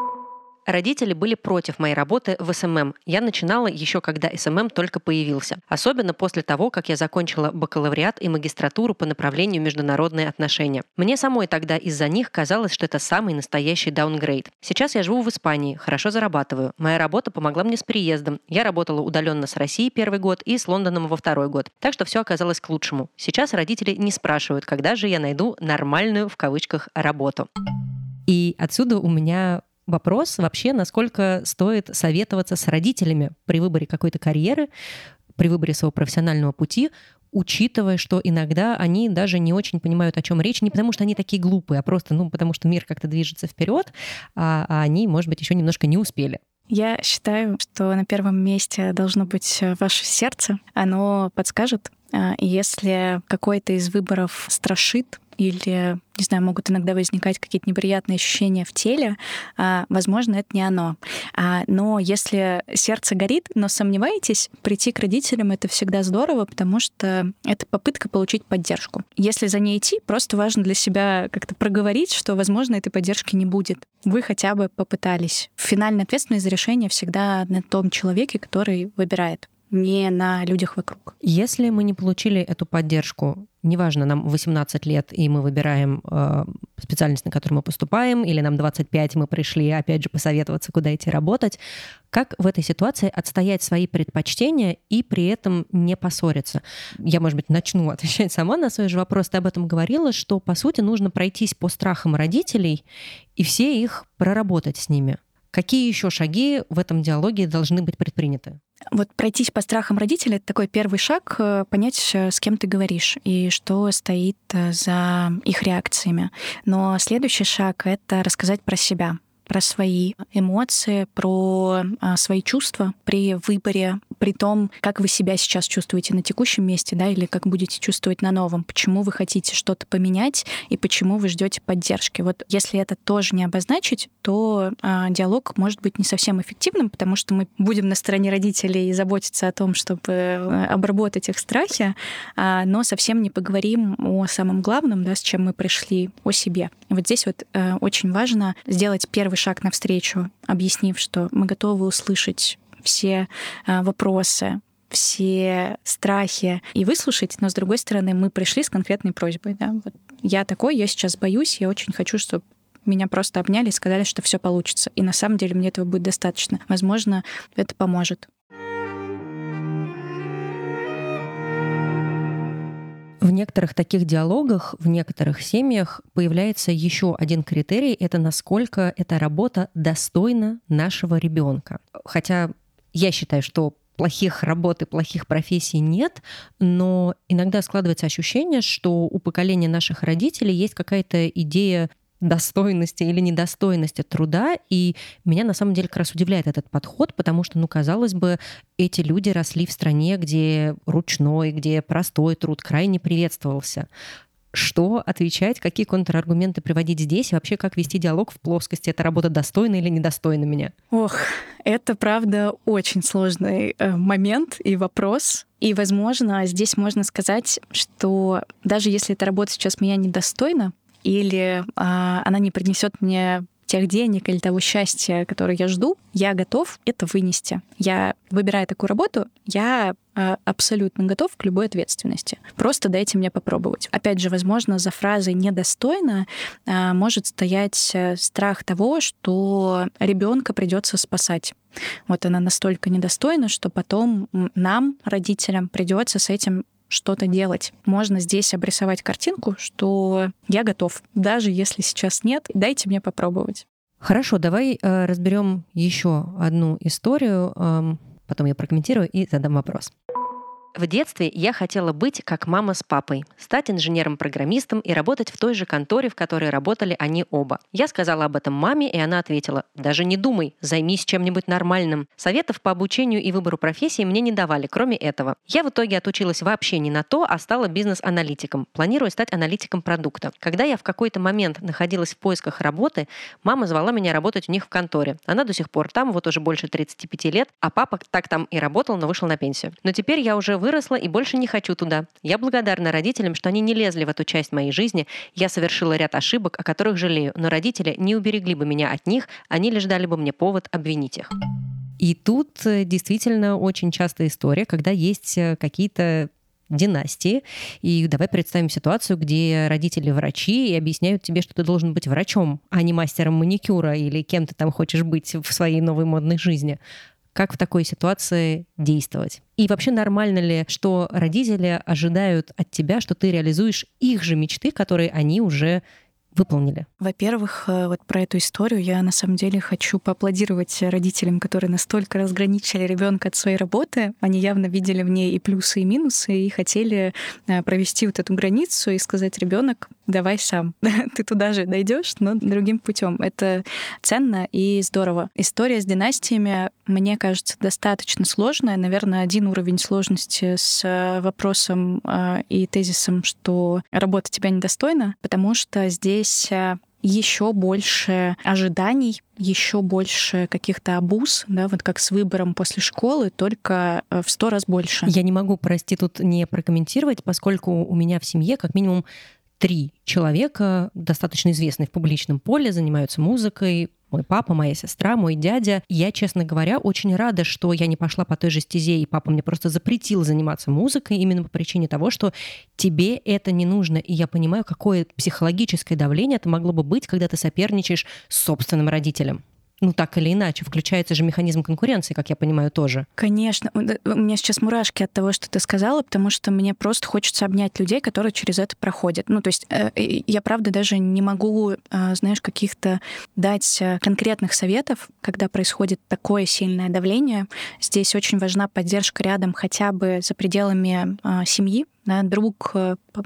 Родители 0.67 1.13
были 1.13 1.35
против 1.35 1.79
моей 1.79 1.95
работы 1.95 2.37
в 2.39 2.53
SMM. 2.53 2.95
Я 3.07 3.21
начинала 3.21 3.67
еще 3.67 4.01
когда 4.01 4.31
SMM 4.35 4.71
только 4.71 5.01
появился. 5.01 5.59
Особенно 5.69 6.15
после 6.15 6.43
того, 6.43 6.71
как 6.71 6.89
я 6.89 6.97
закончила 6.97 7.51
бакалавриат 7.51 8.21
и 8.21 8.29
магистратуру 8.29 8.95
по 8.95 9.07
направлению 9.07 9.63
международные 9.63 10.29
отношения. 10.29 10.83
Мне 10.97 11.17
самой 11.17 11.47
тогда 11.47 11.77
из-за 11.77 12.09
них 12.09 12.31
казалось, 12.31 12.73
что 12.73 12.85
это 12.87 12.99
самый 12.99 13.35
настоящий 13.35 13.91
downgrade. 13.91 14.51
Сейчас 14.61 14.95
я 14.95 15.03
живу 15.03 15.23
в 15.23 15.29
Испании, 15.29 15.77
хорошо 15.77 16.11
зарабатываю. 16.11 16.73
Моя 16.79 16.99
работа 16.99 17.31
помогла 17.31 17.65
мне 17.65 17.77
с 17.77 17.83
переездом. 17.83 18.41
Я 18.49 18.65
работала 18.65 19.01
удаленно 19.01 19.47
с 19.47 19.57
Россией 19.57 19.91
первый 19.91 20.19
год 20.19 20.43
и 20.43 20.59
с 20.59 20.69
Лондоном 20.69 21.09
во 21.09 21.17
второй 21.17 21.49
год. 21.49 21.71
Так 21.81 21.95
что 21.95 22.05
все 22.05 22.21
оказалось 22.21 22.61
к 22.61 22.69
лучшему. 22.69 23.11
Сейчас 23.17 23.55
родители 23.55 23.95
не 23.95 24.11
спрашивают, 24.11 24.67
когда 24.67 24.95
же 24.95 25.09
я 25.09 25.19
найду 25.19 25.57
нормальную 25.61 26.29
в 26.29 26.37
кавычках 26.37 26.89
работу. 26.95 27.49
И 28.27 28.55
отсюда 28.59 28.99
у 28.99 29.09
меня 29.09 29.63
вопрос 29.91 30.39
вообще, 30.39 30.73
насколько 30.73 31.43
стоит 31.45 31.91
советоваться 31.93 32.57
с 32.57 32.69
родителями 32.69 33.31
при 33.45 33.61
выборе 33.61 33.87
какой-то 33.87 34.19
карьеры, 34.19 34.69
при 35.37 35.49
выборе 35.49 35.75
своего 35.75 35.93
профессионального 35.93 36.53
пути, 36.53 36.91
учитывая, 37.33 37.97
что 37.97 38.21
иногда 38.23 38.77
они 38.77 39.09
даже 39.09 39.39
не 39.39 39.53
очень 39.53 39.81
понимают, 39.81 40.17
о 40.17 40.23
чем 40.23 40.41
речь, 40.41 40.63
не 40.63 40.71
потому 40.71 40.93
что 40.93 41.05
они 41.05 41.15
такие 41.15 41.41
глупые, 41.41 41.79
а 41.79 41.83
просто, 41.83 42.15
ну, 42.15 42.31
потому 42.31 42.53
что 42.53 42.69
мир 42.69 42.85
как-то 42.87 43.09
движется 43.09 43.47
вперед, 43.47 43.93
а, 44.35 44.67
а 44.69 44.83
они, 44.83 45.07
может 45.07 45.29
быть, 45.29 45.41
еще 45.41 45.55
немножко 45.55 45.87
не 45.87 45.97
успели. 45.97 46.41
Я 46.69 47.03
считаю, 47.03 47.59
что 47.61 47.95
на 47.95 48.05
первом 48.05 48.37
месте 48.37 48.93
должно 48.93 49.25
быть 49.27 49.61
ваше 49.81 50.05
сердце. 50.05 50.59
Оно 50.73 51.31
подскажет, 51.35 51.91
а, 52.13 52.35
если 52.39 53.21
какой-то 53.27 53.73
из 53.73 53.93
выборов 53.93 54.47
страшит, 54.49 55.21
или, 55.41 55.99
не 56.19 56.25
знаю, 56.25 56.45
могут 56.45 56.71
иногда 56.71 56.93
возникать 56.93 57.39
какие-то 57.39 57.69
неприятные 57.69 58.17
ощущения 58.17 58.65
в 58.67 58.73
теле, 58.73 59.17
а, 59.57 59.87
возможно, 59.89 60.37
это 60.37 60.49
не 60.53 60.63
оно. 60.63 60.97
А, 61.35 61.63
но 61.67 61.99
если 61.99 62.63
сердце 62.75 63.15
горит, 63.15 63.49
но 63.55 63.69
сомневаетесь, 63.69 64.51
прийти 64.61 64.93
к 64.93 64.99
родителям— 64.99 65.51
это 65.53 65.67
всегда 65.67 66.03
здорово, 66.03 66.45
потому 66.45 66.79
что 66.79 67.33
это 67.45 67.65
попытка 67.67 68.09
получить 68.11 68.45
поддержку. 68.45 69.03
Если 69.17 69.47
за 69.47 69.61
ней 69.61 69.79
идти, 69.79 70.01
просто 70.05 70.37
важно 70.37 70.63
для 70.63 70.75
себя 70.75 71.29
как-то 71.31 71.55
проговорить, 71.55 72.13
что, 72.13 72.35
возможно, 72.35 72.75
этой 72.75 72.91
поддержки 72.91 73.35
не 73.35 73.47
будет. 73.47 73.79
Вы 74.05 74.21
хотя 74.21 74.55
бы 74.55 74.69
попытались. 74.69 75.51
Финальная 75.57 76.05
ответственность 76.05 76.45
за 76.45 76.51
решение 76.51 76.91
всегда 76.91 77.47
на 77.49 77.63
том 77.63 77.89
человеке, 77.89 78.39
который 78.39 78.93
выбирает 78.97 79.49
не 79.71 80.11
на 80.11 80.45
людях 80.45 80.77
вокруг. 80.77 81.15
Если 81.21 81.71
мы 81.71 81.85
не 81.85 81.95
получили 81.95 82.41
эту 82.41 82.67
поддержку, 82.67 83.47
неважно, 83.63 84.05
нам 84.07 84.29
18 84.29 84.87
лет, 84.87 85.09
и 85.13 85.29
мы 85.29 85.43
выбираем 85.43 86.03
э, 86.11 86.45
специальность, 86.79 87.25
на 87.25 87.31
которую 87.31 87.57
мы 87.57 87.63
поступаем, 87.63 88.25
или 88.25 88.41
нам 88.41 88.57
25, 88.57 89.15
и 89.15 89.19
мы 89.19 89.27
пришли, 89.27 89.71
опять 89.71 90.03
же, 90.03 90.09
посоветоваться, 90.09 90.73
куда 90.73 90.95
идти 90.95 91.11
работать, 91.11 91.59
как 92.11 92.35
в 92.39 92.47
этой 92.47 92.65
ситуации 92.65 93.11
отстоять 93.15 93.63
свои 93.63 93.87
предпочтения 93.87 94.79
и 94.89 95.03
при 95.03 95.27
этом 95.27 95.67
не 95.73 95.97
поссориться? 95.97 96.63
Я, 96.99 97.21
может 97.21 97.37
быть, 97.37 97.49
начну 97.49 97.91
отвечать 97.91 98.33
сама 98.33 98.57
на 98.57 98.71
свой 98.71 98.89
же 98.89 98.99
вопрос. 98.99 99.29
Ты 99.29 99.39
об 99.39 99.47
этом 99.47 99.69
говорила, 99.69 100.13
что, 100.13 100.41
по 100.41 100.55
сути, 100.55 100.81
нужно 100.81 101.11
пройтись 101.11 101.55
по 101.55 101.69
страхам 101.69 102.15
родителей 102.15 102.85
и 103.37 103.45
все 103.45 103.81
их 103.81 104.05
проработать 104.17 104.77
с 104.77 104.89
ними. 104.89 105.19
Какие 105.51 105.89
еще 105.89 106.11
шаги 106.11 106.63
в 106.69 106.79
этом 106.79 107.03
диалоге 107.03 107.47
должны 107.47 107.83
быть 107.83 107.97
предприняты? 107.99 108.61
Вот 108.91 109.13
пройтись 109.15 109.51
по 109.51 109.61
страхам 109.61 109.99
родителей— 109.99 110.37
это 110.37 110.47
такой 110.47 110.67
первый 110.69 110.99
шаг, 110.99 111.37
э, 111.39 111.65
понять, 111.69 112.11
э, 112.15 112.31
с 112.31 112.41
кем 112.41 112.57
ты 112.57 112.67
говоришь 112.67 113.19
и 113.25 113.51
что 113.51 113.91
стоит 113.91 114.39
э, 114.53 114.73
за 114.73 115.33
их 115.45 115.63
реакциями. 115.63 116.31
Но 116.65 116.97
следующий 116.99 117.45
шаг— 117.45 117.83
это 117.85 118.23
рассказать 118.23 118.63
про 118.63 118.77
себя, 118.77 119.19
про 119.45 119.61
свои 119.61 120.15
эмоции, 120.33 121.07
про 121.13 121.83
свои 122.17 122.43
чувства 122.43 122.95
при 123.05 123.35
выборе, 123.35 123.99
при 124.21 124.33
том, 124.33 124.71
как 124.81 125.01
вы 125.01 125.09
себя 125.09 125.37
сейчас 125.37 125.67
чувствуете 125.67 126.15
на 126.15 126.23
текущем 126.23 126.65
месте, 126.65 126.95
да, 126.95 127.09
или 127.09 127.25
как 127.25 127.47
будете 127.47 127.81
чувствовать 127.81 128.21
на 128.23 128.31
новом, 128.31 128.63
почему 128.63 129.03
вы 129.03 129.11
хотите 129.11 129.57
что-то 129.57 129.87
поменять 129.87 130.47
и 130.69 130.77
почему 130.77 131.17
вы 131.17 131.29
ждете 131.29 131.61
поддержки. 131.63 132.21
Вот 132.21 132.45
если 132.49 132.79
это 132.79 132.97
тоже 132.97 133.35
не 133.35 133.45
обозначить, 133.45 134.11
то 134.21 134.73
а, 134.83 135.09
диалог 135.09 135.57
может 135.57 135.81
быть 135.81 135.99
не 135.99 136.05
совсем 136.05 136.41
эффективным, 136.41 136.91
потому 136.91 137.17
что 137.17 137.33
мы 137.33 137.49
будем 137.57 137.89
на 137.89 137.95
стороне 137.95 138.31
родителей 138.31 138.91
и 138.91 138.93
заботиться 138.93 139.49
о 139.49 139.53
том, 139.53 139.75
чтобы 139.75 140.13
э, 140.13 140.67
обработать 140.67 141.31
их 141.31 141.39
страхи, 141.39 141.95
а, 142.37 142.67
но 142.67 142.85
совсем 142.85 143.23
не 143.23 143.31
поговорим 143.31 143.97
о 143.99 144.27
самом 144.27 144.61
главном, 144.61 145.03
да, 145.03 145.15
с 145.15 145.23
чем 145.23 145.47
мы 145.47 145.55
пришли, 145.55 146.11
о 146.25 146.31
себе. 146.31 146.71
Вот 146.91 147.01
здесь 147.01 147.25
вот 147.25 147.45
а, 147.55 147.79
очень 147.81 148.13
важно 148.13 148.55
сделать 148.67 149.09
первый 149.11 149.37
шаг 149.37 149.63
навстречу, 149.65 150.31
объяснив, 150.47 150.99
что 150.99 151.29
мы 151.33 151.47
готовы 151.47 151.87
услышать 151.87 152.59
все 152.83 153.29
а, 153.67 153.83
вопросы, 153.83 154.61
все 154.89 155.79
страхи 155.85 156.63
и 156.75 156.85
выслушать, 156.85 157.37
но 157.41 157.49
с 157.49 157.55
другой 157.55 157.79
стороны 157.79 158.15
мы 158.15 158.31
пришли 158.31 158.63
с 158.63 158.71
конкретной 158.71 159.13
просьбой. 159.13 159.55
Да? 159.55 159.73
Вот 159.85 159.95
я 160.23 160.45
такой, 160.45 160.77
я 160.77 160.87
сейчас 160.87 161.17
боюсь, 161.17 161.61
я 161.61 161.69
очень 161.69 161.93
хочу, 161.93 162.19
чтобы 162.19 162.45
меня 162.85 163.07
просто 163.07 163.41
обняли 163.41 163.69
и 163.69 163.73
сказали, 163.73 164.05
что 164.05 164.23
все 164.23 164.39
получится. 164.39 164.91
И 164.97 165.03
на 165.03 165.13
самом 165.13 165.37
деле 165.37 165.55
мне 165.55 165.69
этого 165.69 165.85
будет 165.85 166.03
достаточно. 166.03 166.61
Возможно, 166.69 167.25
это 167.57 167.75
поможет. 167.75 168.29
В 173.21 173.33
некоторых 173.33 173.75
таких 173.75 174.07
диалогах, 174.07 174.75
в 174.79 174.89
некоторых 174.89 175.43
семьях 175.43 176.01
появляется 176.15 176.73
еще 176.73 177.15
один 177.15 177.43
критерий— 177.43 177.93
это 178.01 178.19
насколько 178.19 178.93
эта 178.97 179.19
работа 179.19 179.69
достойна 179.75 180.59
нашего 180.69 181.17
ребенка. 181.17 181.81
Хотя 182.05 182.51
я 182.93 183.13
считаю, 183.13 183.43
что 183.43 183.75
плохих 183.97 184.43
работ 184.43 184.81
и 184.83 184.87
плохих 184.87 185.27
профессий 185.27 185.79
нет, 185.79 186.23
но 186.59 187.15
иногда 187.29 187.61
складывается 187.61 188.07
ощущение, 188.07 188.63
что 188.63 189.03
у 189.03 189.19
поколения 189.19 189.69
наших 189.69 190.03
родителей 190.03 190.55
есть 190.55 190.75
какая-то 190.75 191.29
идея 191.29 191.91
достойности 192.21 193.03
или 193.03 193.21
недостойности 193.21 194.03
труда. 194.03 194.57
И 194.69 194.95
меня 195.25 195.45
на 195.45 195.55
самом 195.55 195.75
деле 195.75 195.89
как 195.89 195.99
раз 195.99 196.13
удивляет 196.13 196.47
этот 196.47 196.71
подход, 196.71 197.15
потому 197.15 197.43
что, 197.45 197.59
ну, 197.59 197.67
казалось 197.67 198.15
бы, 198.15 198.39
эти 198.79 199.01
люди 199.01 199.31
росли 199.31 199.67
в 199.67 199.73
стране, 199.73 200.17
где 200.17 200.75
ручной, 200.87 201.53
где 201.53 201.83
простой 201.83 202.37
труд 202.37 202.63
крайне 202.63 203.01
приветствовался 203.01 203.89
что 204.53 205.03
отвечать, 205.05 205.61
какие 205.61 205.87
контраргументы 205.87 206.61
приводить 206.61 207.01
здесь, 207.01 207.33
и 207.33 207.35
вообще 207.35 207.57
как 207.57 207.77
вести 207.77 207.99
диалог 207.99 208.33
в 208.33 208.41
плоскости, 208.41 208.91
эта 208.91 209.03
работа 209.03 209.29
достойна 209.29 209.77
или 209.77 209.89
недостойна 209.89 210.45
меня? 210.45 210.73
Ох, 210.91 211.17
это 211.65 211.95
правда 211.95 212.53
очень 212.65 213.03
сложный 213.03 213.75
э, 213.79 213.97
момент 213.97 214.57
и 214.63 214.77
вопрос. 214.77 215.47
И, 215.61 215.75
возможно, 215.75 216.47
здесь 216.47 216.77
можно 216.77 217.05
сказать, 217.05 217.61
что 217.71 218.43
даже 218.65 218.91
если 218.91 219.15
эта 219.15 219.27
работа 219.27 219.53
сейчас 219.53 219.81
меня 219.81 219.97
недостойна, 219.97 220.73
или 221.03 221.65
а, 221.77 222.23
она 222.25 222.39
не 222.39 222.51
принесет 222.51 223.01
мне 223.01 223.45
тех 223.71 223.87
денег 223.87 224.29
или 224.29 224.39
того 224.39 224.59
счастья, 224.59 225.25
которое 225.25 225.57
я 225.57 225.69
жду, 225.69 225.97
я 226.13 226.35
готов 226.35 226.81
это 226.87 227.07
вынести. 227.07 227.63
Я, 227.79 228.15
выбирая 228.29 228.67
такую 228.67 228.89
работу, 228.89 229.27
я 229.47 229.95
э, 230.17 230.37
абсолютно 230.45 231.05
готов 231.05 231.37
к 231.37 231.45
любой 231.45 231.67
ответственности. 231.67 232.41
Просто 232.57 232.89
дайте 232.89 233.17
мне 233.17 233.31
попробовать. 233.31 233.89
Опять 233.93 234.19
же, 234.19 234.29
возможно, 234.29 234.81
за 234.81 234.91
фразой 234.91 235.35
«недостойно» 235.35 236.27
э, 236.67 236.93
может 236.95 237.27
стоять 237.27 237.93
э, 237.95 238.17
страх 238.17 238.65
того, 238.65 239.01
что 239.01 239.87
ребенка 240.01 240.53
придется 240.53 240.97
спасать. 240.97 241.55
Вот 242.09 242.27
она 242.27 242.41
настолько 242.41 242.91
недостойна, 242.91 243.49
что 243.49 243.71
потом 243.71 244.29
нам, 244.57 244.97
родителям, 245.05 245.69
придется 245.69 246.19
с 246.19 246.29
этим 246.29 246.65
что-то 246.91 247.27
делать. 247.27 247.73
Можно 247.87 248.21
здесь 248.21 248.53
обрисовать 248.53 249.03
картинку, 249.03 249.55
что 249.57 250.33
я 250.49 250.65
готов, 250.65 251.03
даже 251.15 251.51
если 251.51 251.81
сейчас 251.81 252.25
нет, 252.25 252.47
дайте 252.53 252.89
мне 252.89 253.01
попробовать. 253.01 253.67
Хорошо, 253.99 254.39
давай 254.39 254.79
э, 254.81 255.07
разберем 255.07 255.65
еще 255.73 256.27
одну 256.39 256.77
историю, 256.81 257.53
э, 257.55 257.95
потом 258.27 258.47
я 258.47 258.55
прокомментирую 258.55 259.09
и 259.09 259.29
задам 259.31 259.55
вопрос. 259.55 259.93
В 260.77 260.87
детстве 260.87 261.29
я 261.35 261.53
хотела 261.53 261.93
быть 261.93 262.23
как 262.25 262.47
мама 262.47 262.75
с 262.75 262.85
папой, 262.85 263.25
стать 263.37 263.71
инженером-программистом 263.71 264.79
и 264.81 264.93
работать 264.93 265.29
в 265.31 265.37
той 265.37 265.55
же 265.55 265.67
конторе, 265.67 266.09
в 266.09 266.15
которой 266.15 266.49
работали 266.51 266.95
они 266.99 267.25
оба. 267.31 267.59
Я 267.73 267.89
сказала 267.89 268.27
об 268.27 268.37
этом 268.37 268.55
маме, 268.55 268.91
и 268.91 268.99
она 268.99 269.19
ответила, 269.19 269.65
даже 269.75 270.05
не 270.05 270.17
думай, 270.17 270.55
займись 270.61 271.05
чем-нибудь 271.05 271.49
нормальным. 271.49 272.07
Советов 272.17 272.61
по 272.61 272.71
обучению 272.71 273.21
и 273.21 273.33
выбору 273.33 273.59
профессии 273.59 274.05
мне 274.05 274.21
не 274.21 274.31
давали, 274.31 274.69
кроме 274.69 274.97
этого. 274.97 275.35
Я 275.45 275.65
в 275.65 275.71
итоге 275.71 275.99
отучилась 275.99 276.41
вообще 276.41 276.79
не 276.79 276.91
на 276.91 277.03
то, 277.03 277.27
а 277.29 277.39
стала 277.41 277.67
бизнес-аналитиком, 277.67 278.69
планируя 278.73 279.11
стать 279.11 279.33
аналитиком 279.33 279.83
продукта. 279.83 280.33
Когда 280.39 280.63
я 280.63 280.77
в 280.77 280.85
какой-то 280.85 281.19
момент 281.19 281.61
находилась 281.61 282.15
в 282.15 282.19
поисках 282.19 282.61
работы, 282.61 283.09
мама 283.43 283.67
звала 283.67 283.91
меня 283.91 284.13
работать 284.13 284.49
у 284.49 284.53
них 284.53 284.67
в 284.67 284.69
конторе. 284.69 285.17
Она 285.27 285.43
до 285.43 285.53
сих 285.53 285.69
пор 285.69 285.91
там, 285.91 286.13
вот 286.13 286.29
уже 286.29 286.39
больше 286.39 286.69
35 286.69 287.25
лет, 287.35 287.49
а 287.59 287.71
папа 287.71 287.99
так 288.11 288.29
там 288.29 288.45
и 288.53 288.59
работал, 288.61 288.97
но 288.97 289.09
вышел 289.09 289.27
на 289.27 289.37
пенсию. 289.37 289.73
Но 289.83 289.91
теперь 289.91 290.21
я 290.21 290.37
уже 290.37 290.60
выросла 290.61 290.95
и 290.95 291.09
больше 291.09 291.37
не 291.37 291.49
хочу 291.49 291.75
туда. 291.75 292.05
Я 292.23 292.39
благодарна 292.39 292.93
родителям, 292.93 293.35
что 293.35 293.49
они 293.49 293.61
не 293.61 293.75
лезли 293.75 294.05
в 294.05 294.09
эту 294.09 294.23
часть 294.25 294.53
моей 294.53 294.71
жизни. 294.71 295.09
Я 295.35 295.49
совершила 295.49 295.97
ряд 295.97 296.15
ошибок, 296.15 296.55
о 296.59 296.63
которых 296.63 296.97
жалею, 296.97 297.33
но 297.35 297.49
родители 297.49 297.97
не 297.99 298.15
уберегли 298.15 298.55
бы 298.55 298.65
меня 298.65 298.93
от 298.93 299.07
них, 299.07 299.29
они 299.49 299.71
лишь 299.71 299.87
дали 299.87 300.07
бы 300.07 300.17
мне 300.17 300.33
повод 300.33 300.69
обвинить 300.71 301.19
их. 301.19 301.29
И 301.99 302.15
тут 302.15 302.65
э, 302.65 302.85
действительно 302.85 303.59
очень 303.59 303.91
частая 303.91 304.29
история, 304.29 304.65
когда 304.65 304.91
есть 304.91 305.37
э, 305.37 305.57
какие-то 305.57 306.31
династии. 306.71 307.43
И 307.83 308.07
давай 308.07 308.29
представим 308.29 308.71
ситуацию, 308.71 309.19
где 309.19 309.67
родители 309.69 310.11
врачи 310.11 310.71
и 310.71 310.77
объясняют 310.77 311.23
тебе, 311.23 311.43
что 311.43 311.53
ты 311.53 311.65
должен 311.65 311.93
быть 311.93 312.07
врачом, 312.07 312.61
а 312.71 312.83
не 312.83 312.93
мастером 312.93 313.35
маникюра 313.35 313.95
или 313.97 314.23
кем 314.23 314.47
ты 314.47 314.55
там 314.55 314.71
хочешь 314.71 315.03
быть 315.03 315.35
в 315.35 315.53
своей 315.53 315.81
новой 315.81 316.05
модной 316.05 316.39
жизни. 316.39 316.79
Как 317.41 317.55
в 317.55 317.57
такой 317.57 317.85
ситуации 317.85 318.67
действовать? 318.77 319.41
И 319.57 319.67
вообще 319.67 319.93
нормально 319.93 320.41
ли, 320.41 320.67
что 320.69 321.09
родители 321.11 321.81
ожидают 321.87 322.51
от 322.59 322.71
тебя, 322.71 323.01
что 323.01 323.15
ты 323.15 323.31
реализуешь 323.31 323.87
их 323.99 324.23
же 324.23 324.37
мечты, 324.37 324.71
которые 324.71 325.09
они 325.09 325.41
уже 325.41 325.83
выполнили? 326.37 326.87
Во-первых, 326.99 327.65
э, 327.67 327.89
вот 327.89 328.05
про 328.07 328.23
эту 328.23 328.39
историю 328.39 328.83
я 328.83 329.03
на 329.03 329.11
самом 329.11 329.37
деле 329.37 329.61
хочу 329.61 329.99
поаплодировать 329.99 330.83
родителям, 330.83 331.41
которые 331.41 331.71
настолько 331.71 332.19
разграничили 332.19 332.85
ребенка 332.85 333.29
от 333.29 333.35
своей 333.35 333.57
работы. 333.57 334.15
Они 334.21 334.39
явно 334.39 334.67
видели 334.67 335.03
в 335.03 335.11
ней 335.11 335.33
и 335.33 335.39
плюсы, 335.39 335.81
и 335.81 335.85
минусы, 335.85 336.33
и 336.33 336.49
хотели 336.49 337.13
э, 337.47 337.63
провести 337.63 338.07
вот 338.07 338.19
эту 338.19 338.35
границу 338.35 338.91
и 338.91 338.99
сказать, 338.99 339.39
ребенок, 339.39 339.89
давай 340.07 340.39
сам. 340.39 340.75
Ты 341.15 341.25
туда 341.25 341.53
же 341.53 341.67
дойдешь, 341.67 342.15
но 342.21 342.35
другим 342.35 342.79
путем. 342.79 343.17
Это 343.17 343.65
ценно 344.03 344.47
и 344.53 344.81
здорово. 344.83 345.31
История 345.35 345.81
с 345.81 345.85
династиями, 345.85 346.71
мне 346.87 347.17
кажется, 347.17 347.57
достаточно 347.61 348.25
сложная. 348.25 348.77
Наверное, 348.77 349.23
один 349.23 349.47
уровень 349.47 349.79
сложности 349.79 350.57
с 350.57 350.83
э, 350.85 351.21
вопросом 351.21 352.03
и 352.49 352.67
тезисом, 352.67 353.25
что 353.25 353.83
работа 353.91 354.31
тебя 354.31 354.51
недостойна, 354.51 355.15
потому 355.21 355.55
что 355.55 355.89
здесь 355.89 356.20
здесь 356.21 356.53
э, 356.53 356.77
еще 357.03 357.53
больше 357.53 358.37
ожиданий, 358.45 359.23
еще 359.39 359.81
больше 359.83 360.47
каких-то 360.49 360.97
обуз, 360.97 361.45
да, 361.49 361.69
вот 361.69 361.83
как 361.83 361.99
с 361.99 362.11
выбором 362.11 362.55
после 362.55 362.83
школы, 362.83 363.31
только 363.31 364.03
э, 364.11 364.23
в 364.25 364.31
сто 364.31 364.51
раз 364.51 364.65
больше. 364.67 365.07
Я 365.09 365.23
не 365.23 365.33
могу, 365.33 365.57
прости, 365.57 365.97
тут 365.97 366.21
не 366.21 366.47
прокомментировать, 366.47 367.25
поскольку 367.25 367.85
у 367.85 367.95
меня 367.95 368.21
в 368.21 368.25
семье 368.25 368.57
как 368.57 368.75
минимум 368.75 369.05
три 369.59 369.93
человека, 370.05 370.91
достаточно 370.95 371.51
известные 371.51 371.87
в 371.87 371.91
публичном 371.91 372.41
поле, 372.41 372.73
занимаются 372.73 373.21
музыкой, 373.21 373.91
мой 374.11 374.23
папа, 374.23 374.55
моя 374.55 374.75
сестра, 374.75 375.17
мой 375.17 375.35
дядя. 375.35 375.83
Я, 375.89 376.13
честно 376.13 376.45
говоря, 376.45 376.79
очень 376.79 377.15
рада, 377.15 377.45
что 377.45 377.73
я 377.73 377.87
не 377.87 377.97
пошла 377.97 378.25
по 378.25 378.37
той 378.37 378.51
же 378.51 378.61
стезе, 378.61 378.99
и 378.99 379.07
папа 379.07 379.31
мне 379.31 379.43
просто 379.43 379.69
запретил 379.69 380.25
заниматься 380.25 380.71
музыкой 380.71 381.19
именно 381.19 381.43
по 381.43 381.49
причине 381.49 381.89
того, 381.89 382.11
что 382.11 382.33
тебе 382.77 383.17
это 383.17 383.53
не 383.53 383.67
нужно. 383.67 383.99
И 383.99 384.13
я 384.13 384.27
понимаю, 384.27 384.65
какое 384.65 385.07
психологическое 385.17 385.97
давление 385.97 386.37
это 386.37 386.49
могло 386.49 386.73
бы 386.73 386.83
быть, 386.83 387.07
когда 387.07 387.29
ты 387.29 387.37
соперничаешь 387.37 388.07
с 388.29 388.43
собственным 388.43 388.89
родителем 388.89 389.43
ну 389.81 389.93
так 389.93 390.17
или 390.19 390.33
иначе, 390.33 390.65
включается 390.65 391.15
же 391.15 391.25
механизм 391.25 391.63
конкуренции, 391.63 392.13
как 392.15 392.29
я 392.31 392.37
понимаю, 392.37 392.71
тоже. 392.71 393.07
Конечно. 393.15 393.71
У 393.75 393.81
меня 393.81 394.37
сейчас 394.37 394.61
мурашки 394.61 395.03
от 395.03 395.13
того, 395.13 395.33
что 395.33 395.49
ты 395.49 395.59
сказала, 395.59 396.03
потому 396.03 396.31
что 396.31 396.51
мне 396.51 396.75
просто 396.75 397.07
хочется 397.07 397.47
обнять 397.47 397.79
людей, 397.81 398.01
которые 398.01 398.33
через 398.33 398.59
это 398.59 398.77
проходят. 398.77 399.29
Ну, 399.29 399.41
то 399.41 399.49
есть 399.49 399.67
э, 399.71 399.91
я, 399.97 400.43
правда, 400.43 400.71
даже 400.71 400.99
не 400.99 401.23
могу, 401.23 401.73
э, 401.73 401.77
знаешь, 402.15 402.43
каких-то 402.43 403.01
дать 403.37 403.79
э, 403.81 403.99
конкретных 404.01 404.53
советов, 404.53 405.09
когда 405.23 405.49
происходит 405.49 406.01
такое 406.09 406.45
сильное 406.45 406.91
давление. 406.91 407.47
Здесь 407.81 408.15
очень 408.15 408.39
важна 408.39 408.69
поддержка 408.69 409.23
рядом 409.23 409.55
хотя 409.55 409.93
бы 409.93 410.21
за 410.23 410.35
пределами 410.35 411.17
семьи, 411.47 411.87
да, 412.05 412.23
друг, 412.23 412.75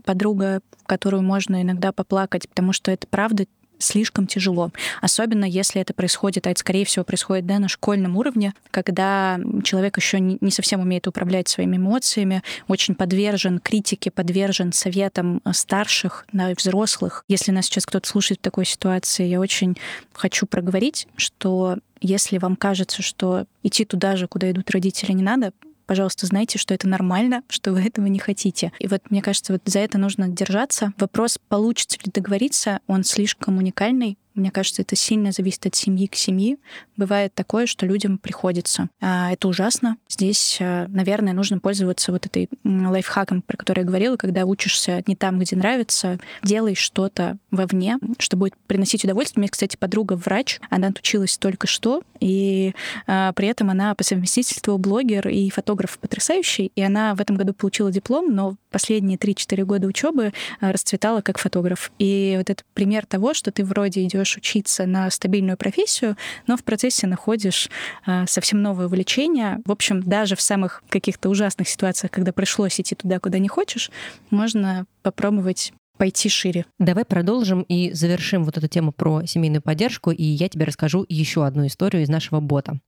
подруга, 0.04 0.60
в 0.82 0.86
которую 0.86 1.22
можно 1.22 1.62
иногда 1.62 1.92
поплакать, 1.92 2.48
потому 2.48 2.72
что 2.72 2.90
это 2.90 3.06
правда 3.06 3.46
слишком 3.78 4.26
тяжело. 4.26 4.70
Особенно 5.00 5.44
если 5.44 5.80
это 5.80 5.94
происходит, 5.94 6.46
а 6.46 6.50
это, 6.50 6.60
скорее 6.60 6.84
всего, 6.84 7.04
происходит 7.04 7.46
да, 7.46 7.58
на 7.58 7.68
школьном 7.68 8.16
уровне, 8.16 8.54
когда 8.70 9.38
человек 9.62 9.96
еще 9.96 10.20
не 10.20 10.50
совсем 10.50 10.80
умеет 10.80 11.06
управлять 11.06 11.48
своими 11.48 11.76
эмоциями, 11.76 12.42
очень 12.68 12.94
подвержен 12.94 13.58
критике, 13.58 14.10
подвержен 14.10 14.72
советам 14.72 15.40
старших, 15.52 16.26
да, 16.32 16.50
и 16.50 16.54
взрослых. 16.54 17.24
Если 17.28 17.50
нас 17.50 17.66
сейчас 17.66 17.86
кто-то 17.86 18.08
слушает 18.08 18.40
в 18.40 18.42
такой 18.42 18.64
ситуации, 18.64 19.26
я 19.26 19.40
очень 19.40 19.76
хочу 20.12 20.46
проговорить, 20.46 21.06
что 21.16 21.78
если 22.00 22.38
вам 22.38 22.56
кажется, 22.56 23.02
что 23.02 23.46
идти 23.62 23.84
туда 23.84 24.16
же, 24.16 24.28
куда 24.28 24.50
идут 24.50 24.70
родители, 24.70 25.12
не 25.12 25.22
надо, 25.22 25.52
пожалуйста, 25.86 26.26
знайте, 26.26 26.58
что 26.58 26.74
это 26.74 26.88
нормально, 26.88 27.42
что 27.48 27.72
вы 27.72 27.82
этого 27.82 28.06
не 28.06 28.18
хотите. 28.18 28.72
И 28.78 28.86
вот 28.86 29.10
мне 29.10 29.22
кажется, 29.22 29.52
вот 29.52 29.62
за 29.64 29.80
это 29.80 29.98
нужно 29.98 30.28
держаться. 30.28 30.92
Вопрос, 30.98 31.38
получится 31.48 31.98
ли 32.04 32.10
договориться, 32.12 32.80
он 32.86 33.04
слишком 33.04 33.58
уникальный, 33.58 34.18
мне 34.34 34.50
кажется, 34.50 34.82
это 34.82 34.96
сильно 34.96 35.32
зависит 35.32 35.66
от 35.66 35.74
семьи 35.74 36.06
к 36.06 36.14
семье. 36.16 36.56
Бывает 36.96 37.34
такое, 37.34 37.66
что 37.66 37.86
людям 37.86 38.18
приходится. 38.18 38.88
А 39.00 39.32
это 39.32 39.48
ужасно. 39.48 39.96
Здесь, 40.08 40.58
а, 40.60 40.86
наверное, 40.88 41.32
нужно 41.32 41.60
пользоваться 41.60 42.12
вот 42.12 42.26
этой 42.26 42.48
лайфхаком, 42.64 43.42
про 43.42 43.56
который 43.56 43.80
я 43.80 43.86
говорила, 43.86 44.16
когда 44.16 44.44
учишься 44.44 45.02
не 45.06 45.14
там, 45.14 45.38
где 45.38 45.56
нравится, 45.56 46.18
делай 46.42 46.74
что-то 46.74 47.38
вовне, 47.50 47.98
что 48.18 48.36
будет 48.36 48.54
приносить 48.66 49.04
удовольствие. 49.04 49.40
У 49.40 49.42
меня, 49.42 49.50
кстати, 49.50 49.76
подруга 49.76 50.14
врач, 50.14 50.60
она 50.68 50.88
отучилась 50.88 51.38
только 51.38 51.66
что, 51.66 52.02
и 52.18 52.74
а, 53.06 53.32
при 53.32 53.48
этом 53.48 53.70
она 53.70 53.94
по 53.94 54.02
совместительству 54.02 54.78
блогер 54.78 55.28
и 55.28 55.48
фотограф 55.50 55.98
потрясающий, 55.98 56.72
и 56.74 56.82
она 56.82 57.14
в 57.14 57.20
этом 57.20 57.36
году 57.36 57.54
получила 57.54 57.92
диплом, 57.92 58.34
но 58.34 58.56
последние 58.70 59.18
3-4 59.18 59.64
года 59.64 59.86
учебы 59.86 60.32
а, 60.60 60.72
расцветала 60.72 61.20
как 61.20 61.38
фотограф. 61.38 61.92
И 61.98 62.34
вот 62.36 62.50
это 62.50 62.64
пример 62.74 63.06
того, 63.06 63.34
что 63.34 63.52
ты 63.52 63.64
вроде 63.64 64.02
идешь 64.04 64.23
идешь 64.24 64.36
учиться 64.36 64.86
на 64.86 65.10
стабильную 65.10 65.56
профессию, 65.56 66.16
но 66.46 66.56
в 66.56 66.64
процессе 66.64 67.06
находишь 67.06 67.68
э, 68.06 68.24
совсем 68.26 68.62
новое 68.62 68.86
увлечение. 68.86 69.60
В 69.64 69.72
общем, 69.72 70.02
даже 70.02 70.34
в 70.36 70.40
самых 70.40 70.82
каких-то 70.88 71.28
ужасных 71.28 71.68
ситуациях, 71.68 72.10
когда 72.10 72.32
пришлось 72.32 72.80
идти 72.80 72.94
туда, 72.94 73.20
куда 73.20 73.38
не 73.38 73.48
хочешь, 73.48 73.90
можно 74.30 74.86
попробовать 75.02 75.72
пойти 75.96 76.28
шире. 76.28 76.64
Давай 76.78 77.04
продолжим 77.04 77.62
и 77.62 77.92
завершим 77.92 78.44
вот 78.44 78.56
эту 78.56 78.66
тему 78.66 78.92
про 78.92 79.24
семейную 79.26 79.62
поддержку, 79.62 80.10
и 80.10 80.24
я 80.24 80.48
тебе 80.48 80.64
расскажу 80.64 81.04
еще 81.08 81.46
одну 81.46 81.66
историю 81.66 82.02
из 82.02 82.08
нашего 82.08 82.40
бота. 82.40 82.80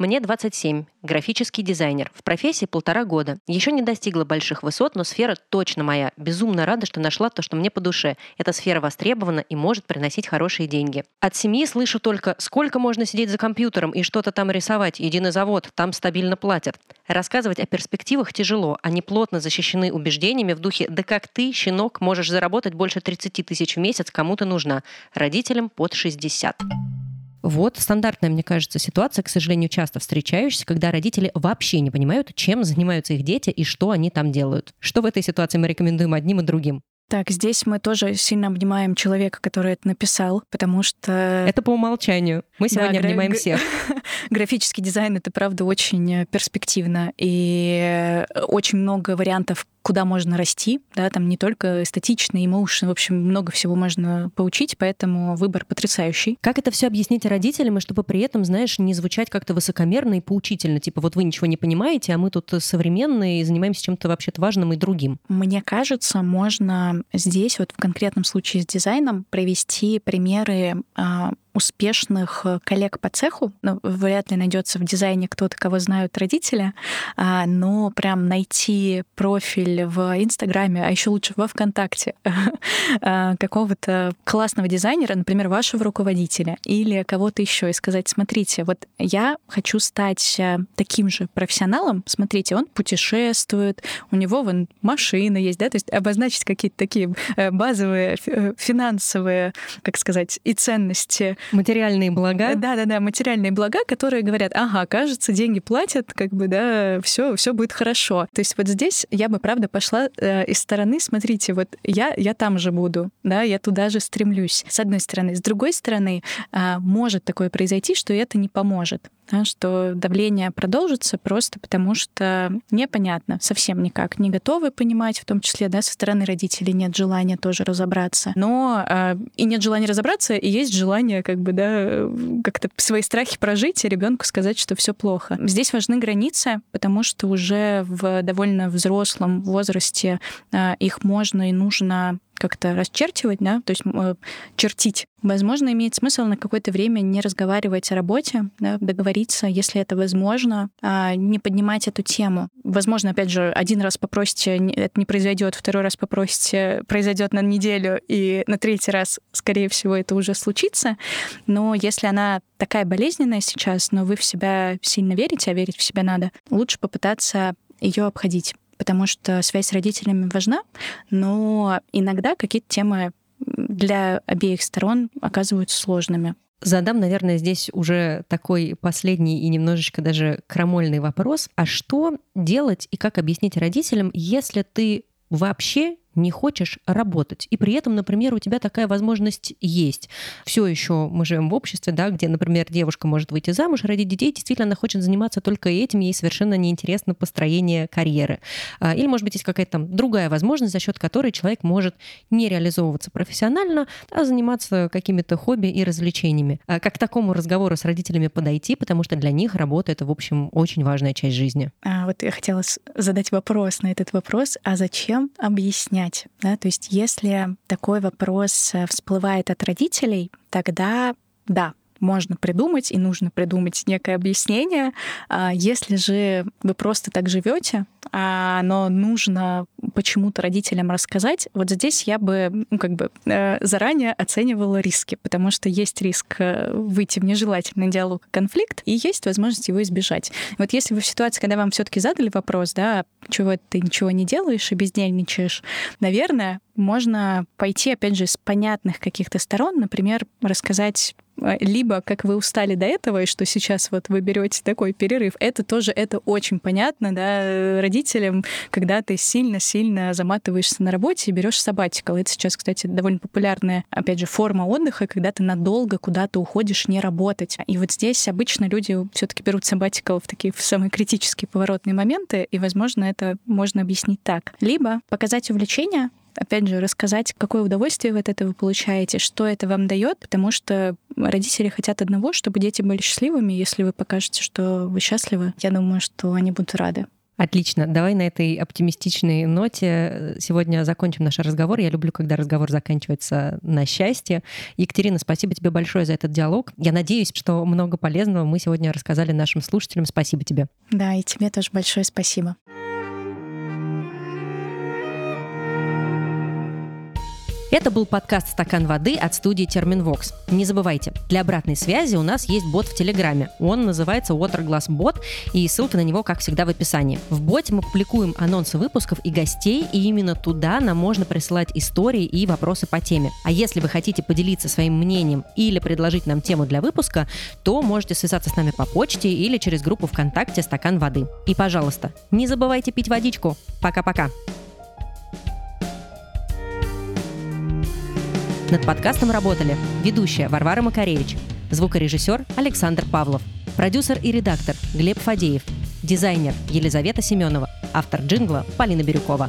Мне 0.00 0.18
27, 0.18 0.86
графический 1.02 1.62
дизайнер. 1.62 2.10
В 2.14 2.22
профессии 2.22 2.64
полтора 2.64 3.04
года. 3.04 3.36
Еще 3.46 3.70
не 3.70 3.82
достигла 3.82 4.24
больших 4.24 4.62
высот, 4.62 4.94
но 4.94 5.04
сфера 5.04 5.36
точно 5.50 5.84
моя. 5.84 6.10
Безумно 6.16 6.64
рада, 6.64 6.86
что 6.86 7.00
нашла 7.00 7.28
то, 7.28 7.42
что 7.42 7.54
мне 7.54 7.70
по 7.70 7.82
душе. 7.82 8.16
Эта 8.38 8.54
сфера 8.54 8.80
востребована 8.80 9.40
и 9.40 9.54
может 9.54 9.84
приносить 9.84 10.26
хорошие 10.26 10.66
деньги. 10.66 11.04
От 11.20 11.36
семьи 11.36 11.66
слышу 11.66 12.00
только, 12.00 12.34
сколько 12.38 12.78
можно 12.78 13.04
сидеть 13.04 13.28
за 13.28 13.36
компьютером 13.36 13.90
и 13.90 14.02
что-то 14.02 14.32
там 14.32 14.50
рисовать. 14.50 14.98
Иди 15.02 15.20
на 15.20 15.32
завод, 15.32 15.68
там 15.74 15.92
стабильно 15.92 16.34
платят. 16.34 16.80
Рассказывать 17.06 17.60
о 17.60 17.66
перспективах 17.66 18.32
тяжело. 18.32 18.78
Они 18.82 19.02
плотно 19.02 19.38
защищены 19.38 19.92
убеждениями 19.92 20.54
в 20.54 20.60
духе 20.60 20.86
«да 20.88 21.02
как 21.02 21.28
ты, 21.28 21.52
щенок, 21.52 22.00
можешь 22.00 22.30
заработать 22.30 22.72
больше 22.72 23.02
30 23.02 23.44
тысяч 23.44 23.76
в 23.76 23.80
месяц, 23.80 24.10
кому 24.10 24.34
ты 24.36 24.46
нужна?» 24.46 24.82
Родителям 25.12 25.68
под 25.68 25.92
60. 25.92 26.56
Вот 27.50 27.78
стандартная, 27.78 28.30
мне 28.30 28.44
кажется, 28.44 28.78
ситуация, 28.78 29.24
к 29.24 29.28
сожалению, 29.28 29.68
часто 29.68 29.98
встречающаяся, 29.98 30.64
когда 30.64 30.92
родители 30.92 31.32
вообще 31.34 31.80
не 31.80 31.90
понимают, 31.90 32.32
чем 32.36 32.62
занимаются 32.62 33.14
их 33.14 33.24
дети 33.24 33.50
и 33.50 33.64
что 33.64 33.90
они 33.90 34.08
там 34.08 34.30
делают. 34.30 34.72
Что 34.78 35.02
в 35.02 35.04
этой 35.04 35.20
ситуации 35.20 35.58
мы 35.58 35.66
рекомендуем 35.66 36.14
одним 36.14 36.38
и 36.38 36.44
другим? 36.44 36.80
Так, 37.08 37.28
здесь 37.28 37.66
мы 37.66 37.80
тоже 37.80 38.14
сильно 38.14 38.46
обнимаем 38.46 38.94
человека, 38.94 39.40
который 39.40 39.72
это 39.72 39.88
написал, 39.88 40.44
потому 40.48 40.84
что... 40.84 41.10
Это 41.10 41.60
по 41.60 41.70
умолчанию. 41.70 42.44
Мы 42.60 42.68
сегодня 42.68 43.00
да, 43.00 43.08
обнимаем 43.08 43.32
гра... 43.32 43.38
всех. 43.40 43.60
Графический 44.30 44.80
дизайн— 44.80 45.16
это, 45.18 45.32
правда, 45.32 45.64
очень 45.64 46.24
перспективно. 46.26 47.12
И 47.18 48.24
очень 48.46 48.78
много 48.78 49.16
вариантов, 49.16 49.66
куда 49.82 50.04
можно 50.04 50.36
расти, 50.36 50.80
да, 50.94 51.08
там 51.10 51.28
не 51.28 51.36
только 51.36 51.82
эстетичный, 51.82 52.46
эмоушен, 52.46 52.88
в 52.88 52.90
общем, 52.90 53.16
много 53.16 53.52
всего 53.52 53.74
можно 53.74 54.30
поучить, 54.34 54.76
поэтому 54.78 55.36
выбор 55.36 55.64
потрясающий. 55.64 56.38
Как 56.40 56.58
это 56.58 56.70
все 56.70 56.86
объяснить 56.86 57.24
родителям, 57.26 57.78
и 57.78 57.80
чтобы 57.80 58.02
при 58.02 58.20
этом, 58.20 58.44
знаешь, 58.44 58.78
не 58.78 58.94
звучать 58.94 59.30
как-то 59.30 59.54
высокомерно 59.54 60.14
и 60.14 60.20
поучительно, 60.20 60.80
типа 60.80 61.00
вот 61.00 61.16
вы 61.16 61.24
ничего 61.24 61.46
не 61.46 61.56
понимаете, 61.56 62.14
а 62.14 62.18
мы 62.18 62.30
тут 62.30 62.52
современные 62.58 63.40
и 63.40 63.44
занимаемся 63.44 63.82
чем-то 63.82 64.08
вообще-то 64.08 64.40
важным 64.40 64.72
и 64.72 64.76
другим? 64.76 65.18
Мне 65.28 65.62
кажется, 65.62 66.22
можно 66.22 67.02
здесь, 67.12 67.58
вот 67.58 67.72
в 67.72 67.76
конкретном 67.76 68.24
случае 68.24 68.62
с 68.62 68.66
дизайном, 68.66 69.24
привести 69.30 69.98
примеры 69.98 70.82
а, 70.94 71.32
успешных 71.54 72.42
э, 72.44 72.58
коллег 72.64 73.00
по 73.00 73.08
цеху. 73.08 73.52
Ну, 73.62 73.80
вряд 73.82 74.30
ли 74.30 74.36
найдется 74.36 74.78
в 74.78 74.84
дизайне 74.84 75.28
кто-то, 75.28 75.56
кого 75.56 75.78
знают 75.78 76.16
родители, 76.18 76.72
а, 77.16 77.46
но 77.46 77.90
прям 77.90 78.28
найти 78.28 79.02
профиль 79.14 79.84
в 79.84 80.22
Инстаграме, 80.22 80.84
а 80.84 80.90
еще 80.90 81.10
лучше 81.10 81.32
во 81.36 81.48
ВКонтакте 81.48 82.14
а, 83.00 83.36
какого-то 83.36 84.12
классного 84.24 84.68
дизайнера, 84.68 85.14
например, 85.14 85.48
вашего 85.48 85.84
руководителя 85.84 86.56
или 86.64 87.02
кого-то 87.02 87.42
еще, 87.42 87.70
и 87.70 87.72
сказать, 87.72 88.08
смотрите, 88.08 88.64
вот 88.64 88.86
я 88.98 89.36
хочу 89.48 89.78
стать 89.78 90.36
э, 90.38 90.58
таким 90.76 91.08
же 91.08 91.28
профессионалом, 91.34 92.02
смотрите, 92.06 92.56
он 92.56 92.66
путешествует, 92.66 93.82
у 94.10 94.16
него 94.16 94.42
вон 94.42 94.68
машина 94.82 95.36
есть, 95.36 95.58
да, 95.58 95.68
то 95.68 95.76
есть 95.76 95.90
обозначить 95.90 96.44
какие-то 96.44 96.76
такие 96.76 97.12
э, 97.36 97.50
базовые 97.50 98.16
финансовые, 98.56 99.52
как 99.82 99.96
сказать, 99.96 100.38
и 100.44 100.54
ценности 100.54 101.36
Материальные 101.52 102.10
блага. 102.10 102.54
Да-да-да, 102.54 103.00
материальные 103.00 103.52
блага, 103.52 103.80
которые 103.86 104.22
говорят, 104.22 104.52
ага, 104.54 104.86
кажется, 104.86 105.32
деньги 105.32 105.60
платят, 105.60 106.12
как 106.12 106.30
бы, 106.30 106.48
да, 106.48 107.00
все, 107.02 107.36
все 107.36 107.52
будет 107.52 107.72
хорошо. 107.72 108.26
То 108.34 108.40
есть 108.40 108.56
вот 108.56 108.68
здесь 108.68 109.06
я 109.10 109.28
бы, 109.28 109.38
правда, 109.38 109.68
пошла 109.68 110.08
э, 110.16 110.44
из 110.46 110.58
стороны, 110.58 111.00
смотрите, 111.00 111.52
вот 111.52 111.76
я, 111.84 112.12
я 112.16 112.34
там 112.34 112.58
же 112.58 112.72
буду, 112.72 113.10
да, 113.22 113.42
я 113.42 113.58
туда 113.58 113.88
же 113.88 114.00
стремлюсь, 114.00 114.64
с 114.68 114.80
одной 114.80 115.00
стороны. 115.00 115.34
С 115.34 115.40
другой 115.40 115.72
стороны, 115.72 116.22
э, 116.52 116.78
может 116.78 117.24
такое 117.24 117.50
произойти, 117.50 117.94
что 117.94 118.12
это 118.12 118.38
не 118.38 118.48
поможет 118.48 119.10
что 119.44 119.92
давление 119.94 120.50
продолжится 120.50 121.18
просто 121.18 121.58
потому, 121.58 121.94
что 121.94 122.52
непонятно, 122.70 123.38
совсем 123.40 123.82
никак, 123.82 124.18
не 124.18 124.30
готовы 124.30 124.70
понимать, 124.70 125.18
в 125.18 125.24
том 125.24 125.40
числе 125.40 125.68
да, 125.68 125.82
со 125.82 125.92
стороны 125.92 126.24
родителей 126.24 126.72
нет 126.72 126.96
желания 126.96 127.36
тоже 127.36 127.64
разобраться. 127.64 128.32
Но 128.34 128.84
э, 128.88 129.16
и 129.36 129.44
нет 129.44 129.62
желания 129.62 129.86
разобраться, 129.86 130.34
и 130.34 130.48
есть 130.48 130.74
желание 130.74 131.22
как 131.22 131.38
бы 131.38 131.52
да 131.52 132.08
как-то 132.42 132.68
свои 132.76 133.02
страхи 133.02 133.38
прожить 133.38 133.84
и 133.84 133.88
ребенку 133.88 134.24
сказать, 134.24 134.58
что 134.58 134.74
все 134.74 134.94
плохо. 134.94 135.38
Здесь 135.40 135.72
важны 135.72 135.98
границы, 135.98 136.60
потому 136.72 137.02
что 137.02 137.26
уже 137.28 137.84
в 137.86 138.22
довольно 138.22 138.68
взрослом 138.68 139.42
возрасте 139.42 140.20
э, 140.52 140.74
их 140.78 141.04
можно 141.04 141.48
и 141.48 141.52
нужно 141.52 142.18
как-то 142.40 142.74
расчерчивать, 142.74 143.38
да, 143.38 143.60
то 143.64 143.70
есть 143.72 143.82
э, 143.84 144.14
чертить. 144.56 145.06
Возможно, 145.22 145.70
имеет 145.72 145.94
смысл 145.94 146.24
на 146.24 146.38
какое-то 146.38 146.72
время 146.72 147.00
не 147.00 147.20
разговаривать 147.20 147.92
о 147.92 147.94
работе, 147.94 148.46
да, 148.58 148.78
договориться, 148.80 149.46
если 149.46 149.80
это 149.80 149.94
возможно, 149.94 150.70
а 150.80 151.14
не 151.14 151.38
поднимать 151.38 151.86
эту 151.86 152.02
тему. 152.02 152.48
Возможно, 152.64 153.10
опять 153.10 153.30
же, 153.30 153.52
один 153.52 153.82
раз 153.82 153.98
попросите, 153.98 154.56
это 154.56 154.98
не 154.98 155.04
произойдет, 155.04 155.54
второй 155.54 155.82
раз 155.82 155.96
попросите, 155.96 156.82
произойдет 156.88 157.34
на 157.34 157.42
неделю, 157.42 158.00
и 158.08 158.42
на 158.46 158.56
третий 158.56 158.90
раз, 158.90 159.20
скорее 159.32 159.68
всего, 159.68 159.94
это 159.94 160.14
уже 160.14 160.34
случится. 160.34 160.96
Но 161.46 161.74
если 161.74 162.06
она 162.06 162.40
такая 162.56 162.86
болезненная 162.86 163.40
сейчас, 163.42 163.92
но 163.92 164.04
вы 164.04 164.16
в 164.16 164.24
себя 164.24 164.78
сильно 164.80 165.12
верите, 165.12 165.50
а 165.50 165.54
верить 165.54 165.76
в 165.76 165.82
себя 165.82 166.02
надо, 166.02 166.32
лучше 166.48 166.78
попытаться 166.78 167.54
ее 167.80 168.04
обходить 168.04 168.54
потому 168.80 169.06
что 169.06 169.42
связь 169.42 169.66
с 169.66 169.72
родителями 169.74 170.30
важна, 170.32 170.62
но 171.10 171.80
иногда 171.92 172.34
какие-то 172.34 172.66
темы 172.66 173.10
для 173.38 174.22
обеих 174.24 174.62
сторон 174.62 175.10
оказываются 175.20 175.76
сложными. 175.76 176.34
Задам, 176.62 176.98
наверное, 176.98 177.36
здесь 177.36 177.68
уже 177.74 178.24
такой 178.28 178.74
последний 178.80 179.42
и 179.42 179.48
немножечко 179.50 180.00
даже 180.00 180.40
крамольный 180.46 180.98
вопрос. 180.98 181.50
А 181.56 181.66
что 181.66 182.16
делать 182.34 182.88
и 182.90 182.96
как 182.96 183.18
объяснить 183.18 183.58
родителям, 183.58 184.10
если 184.14 184.62
ты 184.62 185.04
вообще 185.28 185.96
не 186.20 186.30
хочешь 186.30 186.78
работать. 186.86 187.46
И 187.50 187.56
при 187.56 187.74
этом, 187.74 187.94
например, 187.94 188.34
у 188.34 188.38
тебя 188.38 188.58
такая 188.58 188.86
возможность 188.86 189.54
есть. 189.60 190.08
Все 190.44 190.66
еще 190.66 191.08
мы 191.08 191.24
живем 191.24 191.50
в 191.50 191.54
обществе, 191.54 191.92
да, 191.92 192.10
где, 192.10 192.28
например, 192.28 192.66
девушка 192.68 193.06
может 193.06 193.32
выйти 193.32 193.50
замуж, 193.50 193.84
родить 193.84 194.08
детей, 194.08 194.32
действительно 194.32 194.66
она 194.66 194.76
хочет 194.76 195.02
заниматься 195.02 195.40
только 195.40 195.68
этим, 195.68 196.00
ей 196.00 196.14
совершенно 196.14 196.54
неинтересно 196.54 197.14
построение 197.14 197.88
карьеры. 197.88 198.40
А, 198.78 198.94
или, 198.94 199.06
может 199.06 199.24
быть, 199.24 199.34
есть 199.34 199.44
какая-то 199.44 199.72
там 199.72 199.96
другая 199.96 200.28
возможность, 200.28 200.72
за 200.72 200.80
счет 200.80 200.98
которой 200.98 201.32
человек 201.32 201.62
может 201.62 201.94
не 202.30 202.48
реализовываться 202.48 203.10
профессионально, 203.10 203.86
а 204.10 204.24
заниматься 204.24 204.88
какими-то 204.92 205.36
хобби 205.36 205.68
и 205.68 205.84
развлечениями. 205.84 206.60
А 206.66 206.80
как 206.80 206.94
к 206.94 206.98
такому 206.98 207.32
разговору 207.32 207.76
с 207.76 207.84
родителями 207.84 208.28
подойти, 208.28 208.76
потому 208.76 209.02
что 209.02 209.16
для 209.16 209.30
них 209.30 209.54
работа— 209.54 209.92
это, 209.92 210.04
в 210.04 210.10
общем, 210.10 210.48
очень 210.52 210.84
важная 210.84 211.14
часть 211.14 211.36
жизни. 211.36 211.70
А, 211.82 212.06
вот 212.06 212.22
я 212.22 212.30
хотела 212.30 212.62
задать 212.94 213.32
вопрос 213.32 213.82
на 213.82 213.90
этот 213.92 214.12
вопрос. 214.12 214.58
А 214.62 214.76
зачем 214.76 215.30
объяснять 215.38 216.09
понять. 216.10 216.26
Да? 216.40 216.56
То 216.56 216.68
есть 216.68 216.88
если 216.90 217.56
такой 217.66 218.00
вопрос 218.00 218.74
э, 218.74 218.86
всплывает 218.86 219.50
от 219.50 219.62
родителей, 219.64 220.30
тогда 220.50 221.14
да, 221.46 221.74
можно 222.00 222.36
придумать 222.36 222.90
и 222.90 222.98
нужно 222.98 223.30
придумать 223.30 223.82
некое 223.86 224.14
объяснение. 224.14 224.92
А 225.28 225.52
если 225.52 225.96
же 225.96 226.46
вы 226.62 226.74
просто 226.74 227.10
так 227.10 227.28
живете, 227.28 227.86
а 228.12 228.62
но 228.62 228.88
нужно 228.88 229.66
почему-то 229.94 230.42
родителям 230.42 230.90
рассказать, 230.90 231.48
вот 231.54 231.70
здесь 231.70 232.04
я 232.04 232.18
бы 232.18 232.66
ну, 232.70 232.78
как 232.78 232.92
бы 232.92 233.10
э, 233.26 233.64
заранее 233.64 234.12
оценивала 234.12 234.80
риски, 234.80 235.16
потому 235.16 235.50
что 235.50 235.68
есть 235.68 236.00
риск 236.02 236.36
э, 236.38 236.72
выйти 236.72 237.20
в 237.20 237.24
нежелательный 237.24 237.88
диалог, 237.90 238.26
конфликт, 238.30 238.82
и 238.84 238.92
есть 239.02 239.26
возможность 239.26 239.68
его 239.68 239.82
избежать. 239.82 240.32
Вот 240.58 240.72
если 240.72 240.94
вы 240.94 241.00
в 241.00 241.06
ситуации, 241.06 241.40
когда 241.40 241.56
вам 241.56 241.70
все-таки 241.70 242.00
задали 242.00 242.30
вопрос, 242.32 242.72
да, 242.72 243.04
чего 243.28 243.56
ты 243.68 243.80
ничего 243.80 244.10
не 244.10 244.24
делаешь 244.24 244.72
и 244.72 244.74
бездельничаешь, 244.74 245.62
наверное, 246.00 246.60
можно 246.76 247.44
пойти, 247.56 247.92
опять 247.92 248.16
же, 248.16 248.26
с 248.26 248.36
понятных 248.36 248.98
каких-то 248.98 249.38
сторон, 249.38 249.78
например, 249.78 250.26
рассказать 250.40 251.14
либо 251.60 252.00
как 252.00 252.24
вы 252.24 252.36
устали 252.36 252.74
до 252.74 252.86
этого, 252.86 253.22
и 253.22 253.26
что 253.26 253.44
сейчас 253.44 253.90
вот 253.90 254.08
вы 254.08 254.20
берете 254.20 254.62
такой 254.62 254.92
перерыв, 254.92 255.34
это 255.40 255.64
тоже 255.64 255.92
это 255.92 256.18
очень 256.18 256.58
понятно, 256.58 257.14
да, 257.14 257.80
родителям, 257.80 258.44
когда 258.70 259.02
ты 259.02 259.16
сильно-сильно 259.16 260.12
заматываешься 260.14 260.82
на 260.82 260.90
работе 260.90 261.30
и 261.30 261.34
берешь 261.34 261.60
сабатикал. 261.60 262.16
Это 262.16 262.30
сейчас, 262.30 262.56
кстати, 262.56 262.86
довольно 262.86 263.18
популярная, 263.18 263.84
опять 263.90 264.18
же, 264.18 264.26
форма 264.26 264.64
отдыха, 264.64 265.06
когда 265.06 265.32
ты 265.32 265.42
надолго 265.42 265.98
куда-то 265.98 266.40
уходишь 266.40 266.88
не 266.88 267.00
работать. 267.00 267.58
И 267.66 267.78
вот 267.78 267.92
здесь 267.92 268.28
обычно 268.28 268.66
люди 268.66 268.96
все-таки 269.12 269.42
берут 269.42 269.64
сабатикал 269.64 270.20
в 270.20 270.26
такие 270.26 270.52
в 270.52 270.60
самые 270.60 270.90
критические 270.90 271.48
поворотные 271.48 271.94
моменты, 271.94 272.46
и, 272.50 272.58
возможно, 272.58 273.04
это 273.04 273.36
можно 273.46 273.82
объяснить 273.82 274.22
так. 274.22 274.54
Либо 274.60 275.00
показать 275.08 275.50
увлечение, 275.50 276.10
опять 276.36 276.66
же, 276.66 276.80
рассказать, 276.80 277.34
какое 277.36 277.62
удовольствие 277.62 278.12
вы 278.12 278.20
от 278.20 278.28
этого 278.28 278.52
получаете, 278.52 279.18
что 279.18 279.46
это 279.46 279.66
вам 279.66 279.86
дает, 279.86 280.18
потому 280.18 280.50
что 280.50 280.96
родители 281.16 281.68
хотят 281.68 282.02
одного, 282.02 282.32
чтобы 282.32 282.60
дети 282.60 282.82
были 282.82 283.00
счастливыми. 283.00 283.52
Если 283.52 283.82
вы 283.82 283.92
покажете, 283.92 284.42
что 284.42 284.86
вы 284.88 285.00
счастливы, 285.00 285.54
я 285.58 285.70
думаю, 285.70 286.00
что 286.00 286.32
они 286.32 286.50
будут 286.50 286.74
рады. 286.74 287.06
Отлично. 287.40 287.86
Давай 287.86 288.12
на 288.12 288.26
этой 288.26 288.56
оптимистичной 288.56 289.46
ноте 289.46 289.86
э, 289.86 290.36
сегодня 290.40 290.84
закончим 290.84 291.24
наш 291.24 291.38
разговор. 291.38 291.80
Я 291.80 291.88
люблю, 291.88 292.12
когда 292.12 292.36
разговор 292.36 292.70
заканчивается 292.70 293.58
на 293.62 293.86
счастье. 293.86 294.42
Екатерина, 294.76 295.18
спасибо 295.18 295.54
тебе 295.54 295.70
большое 295.70 296.04
за 296.04 296.12
этот 296.12 296.32
диалог. 296.32 296.70
Я 296.76 296.92
надеюсь, 296.92 297.30
что 297.32 297.64
много 297.64 297.96
полезного 297.96 298.44
мы 298.44 298.58
сегодня 298.58 298.92
рассказали 298.92 299.32
нашим 299.32 299.62
слушателям. 299.62 300.04
Спасибо 300.04 300.44
тебе. 300.44 300.66
Да, 300.90 301.14
и 301.14 301.22
тебе 301.22 301.48
тоже 301.48 301.70
большое 301.72 302.04
спасибо. 302.04 302.56
Это 307.70 307.92
был 307.92 308.04
подкаст 308.04 308.48
«Стакан 308.48 308.88
воды» 308.88 309.14
от 309.14 309.32
студии 309.32 309.64
Терминвокс. 309.64 310.34
Не 310.48 310.64
забывайте, 310.64 311.12
для 311.28 311.42
обратной 311.42 311.76
связи 311.76 312.16
у 312.16 312.22
нас 312.22 312.48
есть 312.48 312.66
бот 312.66 312.86
в 312.86 312.96
Телеграме. 312.96 313.50
Он 313.60 313.86
называется 313.86 314.32
Waterglass 314.32 314.88
Bot, 314.88 315.20
и 315.52 315.68
ссылка 315.68 315.96
на 315.96 316.02
него, 316.02 316.24
как 316.24 316.40
всегда, 316.40 316.64
в 316.64 316.68
описании. 316.68 317.20
В 317.30 317.40
боте 317.40 317.72
мы 317.72 317.82
публикуем 317.82 318.34
анонсы 318.38 318.76
выпусков 318.76 319.20
и 319.22 319.30
гостей, 319.30 319.86
и 319.92 320.02
именно 320.02 320.34
туда 320.34 320.80
нам 320.80 320.96
можно 320.96 321.24
присылать 321.24 321.68
истории 321.74 322.24
и 322.24 322.44
вопросы 322.44 322.88
по 322.88 323.00
теме. 323.00 323.30
А 323.44 323.52
если 323.52 323.78
вы 323.78 323.88
хотите 323.88 324.24
поделиться 324.24 324.68
своим 324.68 324.98
мнением 324.98 325.44
или 325.54 325.78
предложить 325.78 326.26
нам 326.26 326.40
тему 326.40 326.66
для 326.66 326.80
выпуска, 326.80 327.28
то 327.62 327.82
можете 327.82 328.16
связаться 328.16 328.50
с 328.50 328.56
нами 328.56 328.72
по 328.76 328.84
почте 328.84 329.32
или 329.32 329.58
через 329.58 329.82
группу 329.82 330.08
ВКонтакте 330.08 330.62
«Стакан 330.62 330.98
воды». 330.98 331.28
И, 331.46 331.54
пожалуйста, 331.54 332.10
не 332.32 332.48
забывайте 332.48 332.90
пить 332.90 333.08
водичку. 333.08 333.56
Пока-пока. 333.80 334.28
Над 338.70 338.86
подкастом 338.86 339.32
работали 339.32 339.76
ведущая 340.04 340.48
Варвара 340.48 340.80
Макаревич, 340.80 341.36
звукорежиссер 341.72 342.46
Александр 342.54 343.04
Павлов, 343.04 343.42
продюсер 343.76 344.20
и 344.22 344.30
редактор 344.30 344.76
Глеб 344.94 345.18
Фадеев, 345.18 345.62
дизайнер 346.04 346.54
Елизавета 346.68 347.20
Семенова, 347.20 347.68
автор 347.92 348.20
джингла 348.20 348.64
Полина 348.76 349.02
Бирюкова. 349.02 349.48